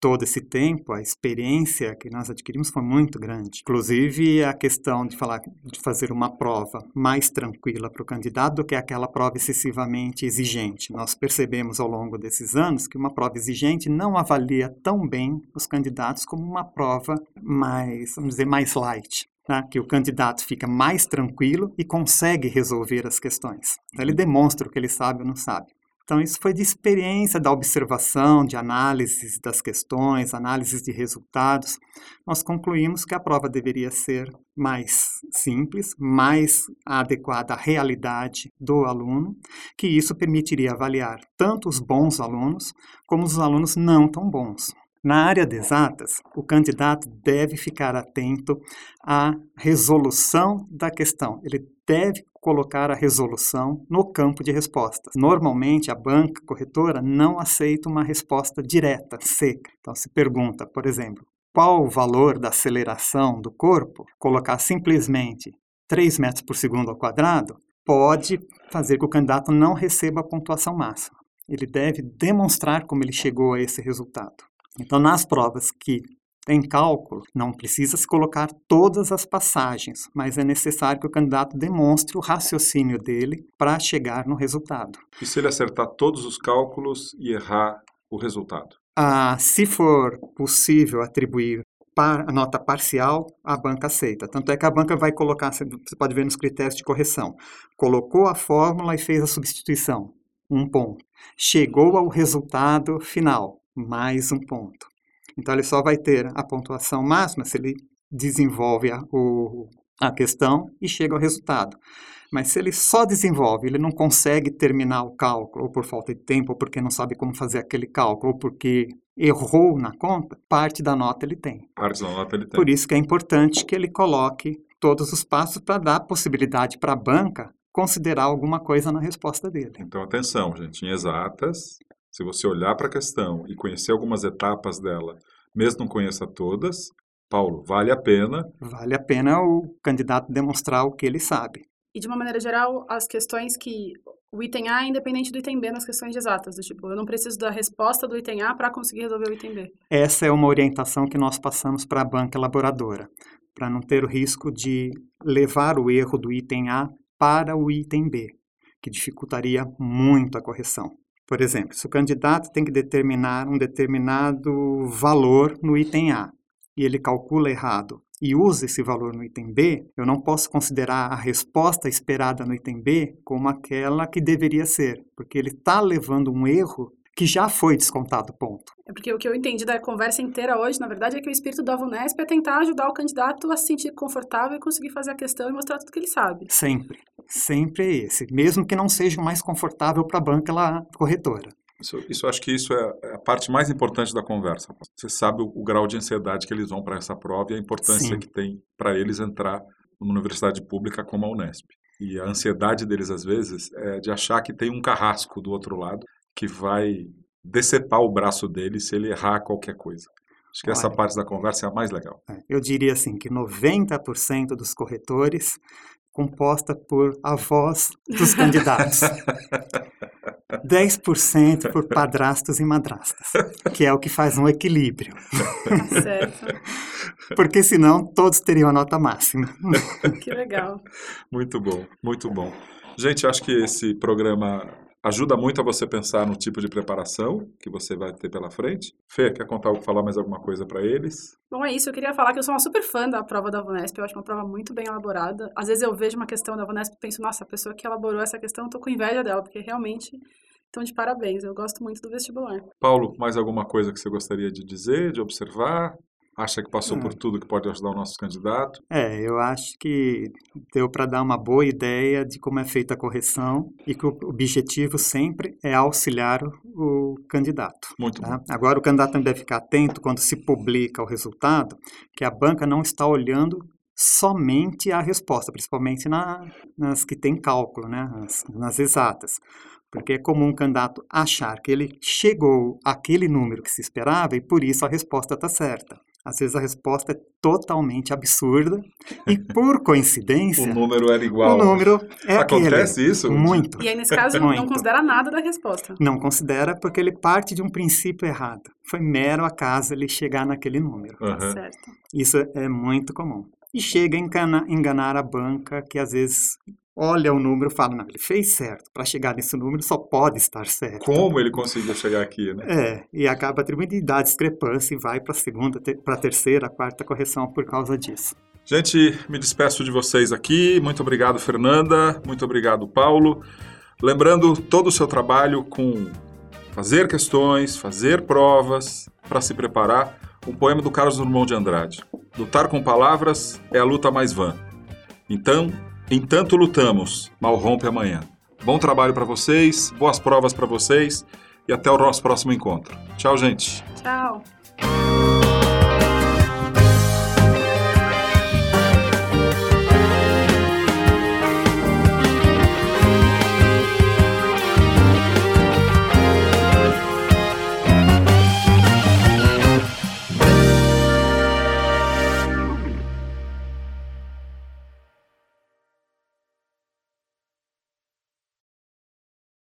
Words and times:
todo 0.00 0.22
esse 0.22 0.40
tempo, 0.40 0.92
a 0.92 1.00
experiência 1.00 1.94
que 1.96 2.10
nós 2.10 2.30
adquirimos 2.30 2.70
foi 2.70 2.82
muito 2.82 3.18
grande. 3.18 3.60
Inclusive, 3.62 4.44
a 4.44 4.52
questão 4.52 5.06
de 5.06 5.16
falar 5.16 5.40
de 5.40 5.80
fazer 5.80 6.12
uma 6.12 6.36
prova 6.36 6.78
mais 6.94 7.30
tranquila 7.30 7.90
para 7.90 8.02
o 8.02 8.06
candidato 8.06 8.56
do 8.56 8.64
que 8.64 8.74
aquela 8.74 9.08
prova 9.08 9.36
excessivamente 9.36 10.24
exigente. 10.24 10.92
Nós 10.92 11.14
percebemos 11.14 11.80
ao 11.80 11.88
longo 11.88 12.16
desses 12.16 12.54
anos 12.54 12.86
que 12.86 12.96
uma 12.96 13.12
prova 13.12 13.36
exigente 13.36 13.88
não 13.88 14.16
avalia 14.16 14.74
tão 14.82 15.06
bem 15.06 15.40
os 15.54 15.66
candidatos 15.66 16.24
como 16.24 16.44
uma 16.44 16.64
prova 16.64 17.14
mais, 17.42 18.14
vamos 18.14 18.30
dizer, 18.30 18.46
mais 18.46 18.74
light. 18.74 19.28
Tá? 19.48 19.62
Que 19.62 19.80
o 19.80 19.86
candidato 19.86 20.44
fica 20.44 20.66
mais 20.66 21.06
tranquilo 21.06 21.72
e 21.78 21.82
consegue 21.82 22.48
resolver 22.48 23.06
as 23.06 23.18
questões. 23.18 23.78
Então, 23.94 24.04
ele 24.04 24.12
demonstra 24.12 24.68
o 24.68 24.70
que 24.70 24.78
ele 24.78 24.90
sabe 24.90 25.22
ou 25.22 25.26
não 25.26 25.34
sabe. 25.34 25.68
Então, 26.04 26.20
isso 26.20 26.38
foi 26.38 26.52
de 26.52 26.60
experiência 26.60 27.40
da 27.40 27.50
observação, 27.50 28.44
de 28.44 28.56
análises 28.56 29.38
das 29.42 29.62
questões, 29.62 30.34
análises 30.34 30.82
de 30.82 30.92
resultados. 30.92 31.78
Nós 32.26 32.42
concluímos 32.42 33.06
que 33.06 33.14
a 33.14 33.20
prova 33.20 33.48
deveria 33.48 33.90
ser 33.90 34.30
mais 34.54 35.06
simples, 35.30 35.94
mais 35.98 36.64
adequada 36.84 37.54
à 37.54 37.56
realidade 37.56 38.52
do 38.60 38.84
aluno, 38.84 39.34
que 39.78 39.86
isso 39.86 40.14
permitiria 40.14 40.72
avaliar 40.72 41.20
tanto 41.38 41.70
os 41.70 41.80
bons 41.80 42.20
alunos 42.20 42.74
como 43.06 43.24
os 43.24 43.38
alunos 43.38 43.76
não 43.76 44.10
tão 44.10 44.28
bons. 44.28 44.74
Na 45.02 45.26
área 45.26 45.46
de 45.46 45.56
exatas, 45.56 46.20
o 46.34 46.42
candidato 46.42 47.08
deve 47.22 47.56
ficar 47.56 47.94
atento 47.94 48.60
à 49.04 49.32
resolução 49.56 50.66
da 50.70 50.90
questão. 50.90 51.40
Ele 51.44 51.64
deve 51.86 52.24
colocar 52.40 52.90
a 52.90 52.94
resolução 52.94 53.84
no 53.88 54.04
campo 54.12 54.42
de 54.42 54.50
respostas. 54.50 55.14
Normalmente, 55.16 55.90
a 55.90 55.94
banca 55.94 56.42
corretora 56.44 57.00
não 57.00 57.38
aceita 57.38 57.88
uma 57.88 58.02
resposta 58.02 58.62
direta, 58.62 59.18
seca. 59.20 59.70
Então, 59.80 59.94
se 59.94 60.08
pergunta, 60.08 60.66
por 60.66 60.86
exemplo, 60.86 61.24
qual 61.54 61.84
o 61.84 61.90
valor 61.90 62.38
da 62.38 62.48
aceleração 62.48 63.40
do 63.40 63.50
corpo, 63.50 64.04
colocar 64.18 64.58
simplesmente 64.58 65.52
3 65.86 66.18
metros 66.18 66.42
por 66.42 66.56
segundo 66.56 66.90
ao 66.90 66.96
quadrado, 66.96 67.56
pode 67.84 68.38
fazer 68.70 68.98
que 68.98 69.04
o 69.04 69.08
candidato 69.08 69.50
não 69.52 69.74
receba 69.74 70.20
a 70.20 70.24
pontuação 70.24 70.76
máxima. 70.76 71.18
Ele 71.48 71.66
deve 71.66 72.02
demonstrar 72.02 72.84
como 72.86 73.02
ele 73.02 73.12
chegou 73.12 73.54
a 73.54 73.60
esse 73.60 73.80
resultado. 73.80 74.47
Então, 74.80 74.98
nas 74.98 75.24
provas 75.24 75.70
que 75.70 76.02
tem 76.46 76.62
cálculo, 76.62 77.22
não 77.34 77.52
precisa 77.52 77.96
se 77.96 78.06
colocar 78.06 78.48
todas 78.66 79.12
as 79.12 79.26
passagens, 79.26 80.08
mas 80.14 80.38
é 80.38 80.44
necessário 80.44 80.98
que 80.98 81.06
o 81.06 81.10
candidato 81.10 81.58
demonstre 81.58 82.16
o 82.16 82.20
raciocínio 82.22 82.98
dele 82.98 83.44
para 83.58 83.78
chegar 83.78 84.26
no 84.26 84.34
resultado. 84.34 84.98
E 85.20 85.26
se 85.26 85.38
ele 85.38 85.48
acertar 85.48 85.86
todos 85.88 86.24
os 86.24 86.38
cálculos 86.38 87.14
e 87.18 87.32
errar 87.32 87.78
o 88.10 88.16
resultado? 88.16 88.76
Ah, 88.96 89.36
se 89.38 89.66
for 89.66 90.18
possível 90.34 91.02
atribuir 91.02 91.60
a 92.00 92.32
nota 92.32 92.58
parcial, 92.58 93.26
a 93.44 93.56
banca 93.56 93.88
aceita. 93.88 94.28
Tanto 94.28 94.52
é 94.52 94.56
que 94.56 94.64
a 94.64 94.70
banca 94.70 94.96
vai 94.96 95.10
colocar, 95.12 95.52
você 95.52 95.66
pode 95.98 96.14
ver 96.14 96.24
nos 96.24 96.36
critérios 96.36 96.76
de 96.76 96.84
correção, 96.84 97.34
colocou 97.76 98.26
a 98.26 98.34
fórmula 98.34 98.94
e 98.94 98.98
fez 98.98 99.22
a 99.22 99.26
substituição, 99.26 100.14
um 100.48 100.68
ponto. 100.68 101.04
Chegou 101.36 101.96
ao 101.96 102.08
resultado 102.08 103.00
final, 103.00 103.60
mais 103.78 104.32
um 104.32 104.38
ponto. 104.38 104.86
Então 105.36 105.54
ele 105.54 105.62
só 105.62 105.82
vai 105.82 105.96
ter 105.96 106.30
a 106.34 106.42
pontuação 106.42 107.02
máxima 107.02 107.44
se 107.44 107.56
ele 107.56 107.74
desenvolve 108.10 108.90
a, 108.90 109.02
o, 109.12 109.68
a 110.00 110.10
questão 110.10 110.66
e 110.80 110.88
chega 110.88 111.14
ao 111.14 111.20
resultado. 111.20 111.76
Mas 112.30 112.48
se 112.48 112.58
ele 112.58 112.72
só 112.72 113.06
desenvolve, 113.06 113.66
ele 113.66 113.78
não 113.78 113.90
consegue 113.90 114.50
terminar 114.50 115.02
o 115.02 115.16
cálculo, 115.16 115.64
ou 115.64 115.70
por 115.70 115.84
falta 115.84 116.14
de 116.14 116.20
tempo, 116.20 116.52
ou 116.52 116.58
porque 116.58 116.80
não 116.80 116.90
sabe 116.90 117.14
como 117.14 117.34
fazer 117.34 117.58
aquele 117.58 117.86
cálculo, 117.86 118.34
ou 118.34 118.38
porque 118.38 118.88
errou 119.16 119.78
na 119.78 119.92
conta, 119.96 120.38
parte 120.48 120.82
da 120.82 120.94
nota 120.94 121.24
ele 121.24 121.36
tem. 121.36 121.68
Parte 121.74 122.02
da 122.02 122.10
nota 122.10 122.36
ele 122.36 122.46
tem. 122.46 122.58
Por 122.58 122.68
isso 122.68 122.86
que 122.86 122.94
é 122.94 122.98
importante 122.98 123.64
que 123.64 123.74
ele 123.74 123.88
coloque 123.88 124.58
todos 124.78 125.12
os 125.12 125.24
passos 125.24 125.62
para 125.62 125.78
dar 125.78 126.00
possibilidade 126.00 126.78
para 126.78 126.92
a 126.92 126.96
banca 126.96 127.52
considerar 127.72 128.24
alguma 128.24 128.60
coisa 128.60 128.90
na 128.92 129.00
resposta 129.00 129.50
dele. 129.50 129.72
Então, 129.78 130.02
atenção, 130.02 130.54
gente, 130.56 130.84
em 130.84 130.90
exatas, 130.90 131.78
se 132.10 132.24
você 132.24 132.46
olhar 132.46 132.74
para 132.74 132.86
a 132.86 132.90
questão 132.90 133.44
e 133.48 133.54
conhecer 133.54 133.92
algumas 133.92 134.24
etapas 134.24 134.80
dela, 134.80 135.16
mesmo 135.54 135.80
não 135.80 135.88
conheça 135.88 136.26
todas, 136.26 136.88
Paulo, 137.28 137.62
vale 137.66 137.90
a 137.90 137.96
pena. 137.96 138.42
Vale 138.60 138.94
a 138.94 139.02
pena 139.02 139.40
o 139.40 139.76
candidato 139.82 140.32
demonstrar 140.32 140.84
o 140.84 140.92
que 140.92 141.04
ele 141.04 141.20
sabe. 141.20 141.62
E 141.94 142.00
de 142.00 142.06
uma 142.06 142.16
maneira 142.16 142.40
geral, 142.40 142.86
as 142.88 143.06
questões 143.06 143.56
que 143.56 143.92
o 144.30 144.42
item 144.42 144.68
A 144.68 144.84
é 144.84 144.88
independente 144.88 145.32
do 145.32 145.38
item 145.38 145.58
B 145.58 145.70
nas 145.70 145.84
questões 145.84 146.14
exatas, 146.14 146.56
do 146.56 146.62
tipo, 146.62 146.86
eu 146.88 146.96
não 146.96 147.04
preciso 147.04 147.38
da 147.38 147.50
resposta 147.50 148.06
do 148.06 148.16
item 148.16 148.42
A 148.42 148.54
para 148.54 148.70
conseguir 148.70 149.02
resolver 149.02 149.30
o 149.30 149.34
item 149.34 149.54
B. 149.54 149.72
Essa 149.90 150.26
é 150.26 150.30
uma 150.30 150.46
orientação 150.46 151.06
que 151.06 151.18
nós 151.18 151.38
passamos 151.38 151.84
para 151.84 152.02
a 152.02 152.04
banca 152.04 152.38
elaboradora, 152.38 153.08
para 153.54 153.70
não 153.70 153.80
ter 153.80 154.04
o 154.04 154.08
risco 154.08 154.52
de 154.52 154.90
levar 155.24 155.78
o 155.78 155.90
erro 155.90 156.18
do 156.18 156.32
item 156.32 156.68
A 156.68 156.88
para 157.18 157.56
o 157.56 157.70
item 157.70 158.08
B, 158.08 158.28
que 158.82 158.90
dificultaria 158.90 159.64
muito 159.78 160.36
a 160.38 160.42
correção. 160.42 160.90
Por 161.28 161.42
exemplo, 161.42 161.74
se 161.74 161.84
o 161.84 161.90
candidato 161.90 162.50
tem 162.50 162.64
que 162.64 162.72
determinar 162.72 163.46
um 163.46 163.58
determinado 163.58 164.88
valor 164.88 165.58
no 165.62 165.76
item 165.76 166.10
A 166.10 166.32
e 166.74 166.86
ele 166.86 166.98
calcula 166.98 167.50
errado 167.50 168.02
e 168.20 168.34
usa 168.34 168.64
esse 168.64 168.82
valor 168.82 169.14
no 169.14 169.22
item 169.22 169.52
B, 169.52 169.84
eu 169.94 170.06
não 170.06 170.22
posso 170.22 170.48
considerar 170.48 171.12
a 171.12 171.14
resposta 171.14 171.86
esperada 171.86 172.46
no 172.46 172.54
item 172.54 172.80
B 172.80 173.14
como 173.22 173.46
aquela 173.46 174.06
que 174.06 174.22
deveria 174.22 174.64
ser, 174.64 175.04
porque 175.14 175.36
ele 175.38 175.50
está 175.50 175.82
levando 175.82 176.32
um 176.32 176.46
erro 176.46 176.90
que 177.14 177.26
já 177.26 177.48
foi 177.48 177.76
descontado, 177.76 178.32
ponto. 178.32 178.72
É 178.86 178.92
porque 178.92 179.12
o 179.12 179.18
que 179.18 179.28
eu 179.28 179.34
entendi 179.34 179.64
da 179.64 179.78
conversa 179.78 180.22
inteira 180.22 180.58
hoje, 180.58 180.80
na 180.80 180.86
verdade, 180.86 181.18
é 181.18 181.20
que 181.20 181.28
o 181.28 181.32
espírito 181.32 181.62
da 181.62 181.76
VUNESP 181.76 182.22
é 182.22 182.24
tentar 182.24 182.58
ajudar 182.58 182.88
o 182.88 182.94
candidato 182.94 183.52
a 183.52 183.56
se 183.56 183.66
sentir 183.66 183.92
confortável 183.92 184.56
e 184.56 184.60
conseguir 184.60 184.90
fazer 184.90 185.10
a 185.10 185.16
questão 185.16 185.50
e 185.50 185.52
mostrar 185.52 185.78
tudo 185.78 185.90
que 185.90 185.98
ele 185.98 186.06
sabe. 186.06 186.46
Sempre. 186.48 187.00
Sempre 187.28 187.84
é 187.84 188.06
esse. 188.06 188.26
Mesmo 188.32 188.66
que 188.66 188.74
não 188.74 188.88
seja 188.88 189.20
o 189.20 189.24
mais 189.24 189.42
confortável 189.42 190.04
para 190.04 190.18
a 190.18 190.22
banca 190.22 190.52
lá, 190.52 190.82
corretora. 190.96 191.50
Isso, 191.80 192.02
isso 192.08 192.26
acho 192.26 192.40
que 192.40 192.52
isso 192.52 192.72
é, 192.72 192.92
é 193.04 193.14
a 193.14 193.18
parte 193.18 193.50
mais 193.50 193.70
importante 193.70 194.12
da 194.12 194.22
conversa. 194.22 194.74
Você 194.96 195.08
sabe 195.08 195.42
o, 195.42 195.52
o 195.54 195.62
grau 195.62 195.86
de 195.86 195.96
ansiedade 195.96 196.46
que 196.46 196.52
eles 196.52 196.70
vão 196.70 196.82
para 196.82 196.96
essa 196.96 197.14
prova 197.14 197.52
e 197.52 197.54
a 197.54 197.58
importância 197.58 198.14
Sim. 198.14 198.18
que 198.18 198.28
tem 198.28 198.60
para 198.76 198.98
eles 198.98 199.20
entrar 199.20 199.62
numa 200.00 200.12
universidade 200.12 200.62
pública 200.62 201.04
como 201.04 201.26
a 201.26 201.30
Unesp. 201.30 201.66
E 202.00 202.18
a 202.18 202.24
ansiedade 202.24 202.86
deles, 202.86 203.10
às 203.10 203.24
vezes, 203.24 203.72
é 203.74 204.00
de 204.00 204.10
achar 204.10 204.40
que 204.40 204.52
tem 204.52 204.70
um 204.70 204.80
carrasco 204.80 205.40
do 205.40 205.50
outro 205.50 205.76
lado 205.76 206.04
que 206.34 206.46
vai 206.46 207.06
decepar 207.44 208.00
o 208.00 208.10
braço 208.10 208.48
dele 208.48 208.80
se 208.80 208.94
ele 208.94 209.10
errar 209.10 209.40
qualquer 209.40 209.76
coisa. 209.76 210.08
Acho 210.50 210.62
que 210.62 210.70
Olha, 210.70 210.78
essa 210.78 210.90
parte 210.90 211.14
da 211.14 211.24
conversa 211.24 211.66
é 211.66 211.68
a 211.68 211.72
mais 211.72 211.90
legal. 211.90 212.22
É, 212.28 212.38
eu 212.48 212.60
diria 212.60 212.92
assim 212.92 213.16
que 213.16 213.28
90% 213.28 214.56
dos 214.56 214.72
corretores 214.74 215.58
composta 216.18 216.74
por 216.74 217.16
avós 217.22 217.90
dos 218.08 218.34
candidatos. 218.34 219.02
10% 220.66 221.70
por 221.70 221.86
padrastos 221.86 222.58
e 222.58 222.64
madrastas, 222.64 223.28
que 223.72 223.84
é 223.84 223.92
o 223.92 223.98
que 223.98 224.08
faz 224.08 224.36
um 224.36 224.48
equilíbrio. 224.48 225.14
Certo. 226.02 226.46
Porque 227.36 227.62
senão 227.62 228.04
todos 228.04 228.40
teriam 228.40 228.68
a 228.68 228.72
nota 228.72 228.98
máxima. 228.98 229.48
Que 230.20 230.30
legal. 230.30 230.82
Muito 231.30 231.60
bom, 231.60 231.86
muito 232.02 232.28
bom. 232.30 232.52
Gente, 232.98 233.24
acho 233.24 233.42
que 233.44 233.52
esse 233.52 233.94
programa 233.94 234.66
ajuda 235.08 235.36
muito 235.36 235.60
a 235.60 235.64
você 235.64 235.86
pensar 235.86 236.26
no 236.26 236.36
tipo 236.36 236.60
de 236.60 236.68
preparação 236.68 237.50
que 237.60 237.68
você 237.70 237.96
vai 237.96 238.12
ter 238.12 238.28
pela 238.28 238.50
frente. 238.50 238.94
Fê, 239.08 239.32
quer 239.32 239.46
contar, 239.46 239.74
falar 239.82 240.02
mais 240.02 240.16
alguma 240.16 240.40
coisa 240.40 240.64
para 240.64 240.82
eles? 240.82 241.36
Bom, 241.50 241.64
é 241.64 241.72
isso. 241.72 241.88
Eu 241.88 241.92
queria 241.92 242.14
falar 242.14 242.32
que 242.32 242.38
eu 242.38 242.42
sou 242.42 242.54
uma 242.54 242.60
super 242.60 242.82
fã 242.82 243.08
da 243.08 243.22
prova 243.22 243.50
da 243.50 243.60
Vunesp. 243.60 243.98
Eu 243.98 244.04
acho 244.04 244.14
uma 244.14 244.22
prova 244.22 244.46
muito 244.46 244.72
bem 244.72 244.86
elaborada. 244.86 245.50
Às 245.56 245.68
vezes 245.68 245.82
eu 245.82 245.94
vejo 245.94 246.16
uma 246.16 246.26
questão 246.26 246.56
da 246.56 246.64
Vunesp 246.64 246.94
e 246.94 246.98
penso, 246.98 247.20
nossa, 247.20 247.44
a 247.44 247.46
pessoa 247.46 247.74
que 247.74 247.86
elaborou 247.86 248.20
essa 248.20 248.38
questão, 248.38 248.64
eu 248.64 248.70
tô 248.70 248.78
com 248.78 248.90
inveja 248.90 249.24
dela, 249.24 249.42
porque 249.42 249.60
realmente 249.60 250.18
então, 250.68 250.84
de 250.84 250.92
parabéns, 250.92 251.44
eu 251.44 251.54
gosto 251.54 251.82
muito 251.82 252.00
do 252.02 252.10
vestibular. 252.10 252.60
Paulo, 252.78 253.14
mais 253.18 253.36
alguma 253.36 253.64
coisa 253.64 253.90
que 253.90 253.98
você 253.98 254.10
gostaria 254.10 254.50
de 254.50 254.62
dizer, 254.62 255.12
de 255.12 255.20
observar? 255.20 255.96
Acha 256.38 256.62
que 256.62 256.70
passou 256.70 256.96
por 256.96 257.12
hum. 257.12 257.16
tudo 257.18 257.40
que 257.40 257.48
pode 257.48 257.68
ajudar 257.68 257.90
o 257.90 257.94
nosso 257.94 258.16
candidato? 258.16 258.80
É, 258.88 259.20
eu 259.20 259.40
acho 259.40 259.76
que 259.76 260.30
deu 260.72 260.88
para 260.88 261.04
dar 261.04 261.20
uma 261.20 261.36
boa 261.36 261.66
ideia 261.66 262.24
de 262.24 262.38
como 262.38 262.60
é 262.60 262.64
feita 262.64 262.94
a 262.94 262.96
correção 262.96 263.72
e 263.84 263.92
que 263.92 264.06
o 264.06 264.16
objetivo 264.22 264.96
sempre 264.98 265.58
é 265.64 265.74
auxiliar 265.74 266.40
o 266.64 267.16
candidato. 267.28 267.88
Muito 267.98 268.20
tá? 268.20 268.38
bom. 268.38 268.44
Agora, 268.48 268.78
o 268.78 268.82
candidato 268.82 269.10
também 269.10 269.24
deve 269.24 269.40
ficar 269.40 269.56
atento 269.56 270.00
quando 270.00 270.20
se 270.20 270.36
publica 270.36 271.02
o 271.02 271.06
resultado, 271.06 271.76
que 272.16 272.24
a 272.24 272.30
banca 272.30 272.64
não 272.64 272.82
está 272.82 273.04
olhando 273.04 273.58
somente 273.96 274.92
a 274.92 275.00
resposta, 275.00 275.50
principalmente 275.50 276.08
na, 276.08 276.46
nas 276.78 277.04
que 277.04 277.16
tem 277.16 277.34
cálculo, 277.34 277.88
né? 277.88 278.08
nas, 278.14 278.44
nas 278.48 278.78
exatas 278.78 279.40
porque 279.90 280.14
é 280.14 280.18
comum 280.18 280.50
o 280.50 280.54
candidato 280.54 281.02
achar 281.10 281.60
que 281.60 281.72
ele 281.72 281.98
chegou 282.00 282.78
àquele 282.84 283.26
número 283.26 283.62
que 283.62 283.70
se 283.70 283.80
esperava 283.80 284.36
e 284.36 284.40
por 284.40 284.62
isso 284.62 284.84
a 284.84 284.88
resposta 284.88 285.34
está 285.34 285.48
certa. 285.48 285.98
Às 286.28 286.38
vezes 286.38 286.54
a 286.54 286.60
resposta 286.60 287.12
é 287.12 287.16
totalmente 287.40 288.12
absurda 288.12 288.80
e, 289.26 289.38
por 289.38 289.80
coincidência, 289.84 290.70
o 290.70 290.74
número 290.74 291.10
era 291.10 291.24
igual. 291.24 291.58
O 291.58 291.64
número 291.64 292.00
é 292.26 292.36
Acontece 292.36 293.00
aquele. 293.00 293.10
isso? 293.10 293.32
Muito. 293.32 293.82
E 293.82 293.88
aí, 293.88 293.96
nesse 293.96 294.14
caso, 294.14 294.38
Muito. 294.40 294.60
não 294.60 294.66
considera 294.66 295.02
nada 295.02 295.30
da 295.30 295.40
resposta. 295.40 295.94
Não 295.98 296.18
considera 296.18 296.78
porque 296.78 297.00
ele 297.00 297.12
parte 297.12 297.54
de 297.54 297.62
um 297.62 297.68
princípio 297.70 298.28
errado. 298.28 298.70
Foi 298.90 299.00
mero 299.00 299.44
acaso 299.44 299.94
ele 299.94 300.06
chegar 300.06 300.44
naquele 300.44 300.80
número. 300.80 301.16
Uhum. 301.20 301.52
Certo. 301.52 301.90
Isso 302.12 302.36
é 302.54 302.68
muito 302.68 303.14
comum. 303.14 303.44
E 303.72 303.80
chega 303.80 304.16
a 304.16 304.20
enganar, 304.20 304.64
enganar 304.68 305.16
a 305.16 305.22
banca, 305.22 305.82
que 305.82 305.98
às 305.98 306.12
vezes 306.12 306.58
olha 306.98 307.32
o 307.32 307.38
número 307.38 307.70
e 307.70 307.74
fala, 307.74 307.94
não, 307.94 308.08
ele 308.08 308.18
fez 308.18 308.54
certo. 308.54 308.90
Para 308.92 309.04
chegar 309.04 309.34
nesse 309.36 309.56
número 309.56 309.82
só 309.82 309.96
pode 309.96 310.38
estar 310.38 310.66
certo. 310.66 311.04
Como 311.04 311.38
ele 311.38 311.50
conseguiu 311.50 311.94
chegar 311.94 312.20
aqui, 312.20 312.52
né? 312.52 312.64
É, 312.66 313.04
e 313.12 313.28
acaba 313.28 313.62
atribuindo 313.62 313.94
e 313.94 314.02
dá 314.02 314.20
discrepância 314.20 314.94
e 314.94 314.98
vai 314.98 315.20
para 315.20 315.32
a 315.32 315.34
segunda, 315.34 315.80
para 316.04 316.14
a 316.14 316.18
terceira, 316.18 316.68
quarta 316.68 317.04
correção 317.04 317.46
por 317.46 317.64
causa 317.64 317.96
disso. 317.96 318.34
Gente, 318.64 319.16
me 319.28 319.38
despeço 319.38 319.84
de 319.84 319.90
vocês 319.90 320.32
aqui. 320.32 320.80
Muito 320.80 321.00
obrigado, 321.00 321.38
Fernanda. 321.38 322.20
Muito 322.26 322.44
obrigado, 322.44 322.86
Paulo. 322.88 323.42
Lembrando 324.02 324.54
todo 324.54 324.88
o 324.88 324.92
seu 324.92 325.06
trabalho 325.06 325.64
com 325.64 326.08
fazer 326.72 327.08
questões, 327.08 327.76
fazer 327.76 328.22
provas 328.22 329.08
para 329.28 329.40
se 329.40 329.54
preparar. 329.54 330.18
Um 330.46 330.54
poema 330.54 330.82
do 330.82 330.90
Carlos 330.90 331.16
Drummond 331.16 331.48
de 331.48 331.54
Andrade. 331.54 332.04
Lutar 332.36 332.68
com 332.68 332.82
palavras 332.82 333.60
é 333.72 333.78
a 333.78 333.84
luta 333.84 334.10
mais 334.10 334.32
vã. 334.32 334.54
Então, 335.28 335.72
Entanto 336.10 336.56
lutamos, 336.56 337.30
mal 337.38 337.54
rompe 337.56 337.86
amanhã. 337.86 338.20
Bom 338.64 338.78
trabalho 338.78 339.12
para 339.12 339.26
vocês, 339.26 339.92
boas 339.98 340.18
provas 340.18 340.54
para 340.54 340.66
vocês 340.66 341.24
e 341.68 341.72
até 341.72 341.90
o 341.90 341.98
nosso 341.98 342.22
próximo 342.22 342.52
encontro. 342.52 342.96
Tchau, 343.18 343.36
gente. 343.36 343.84
Tchau. 344.02 344.42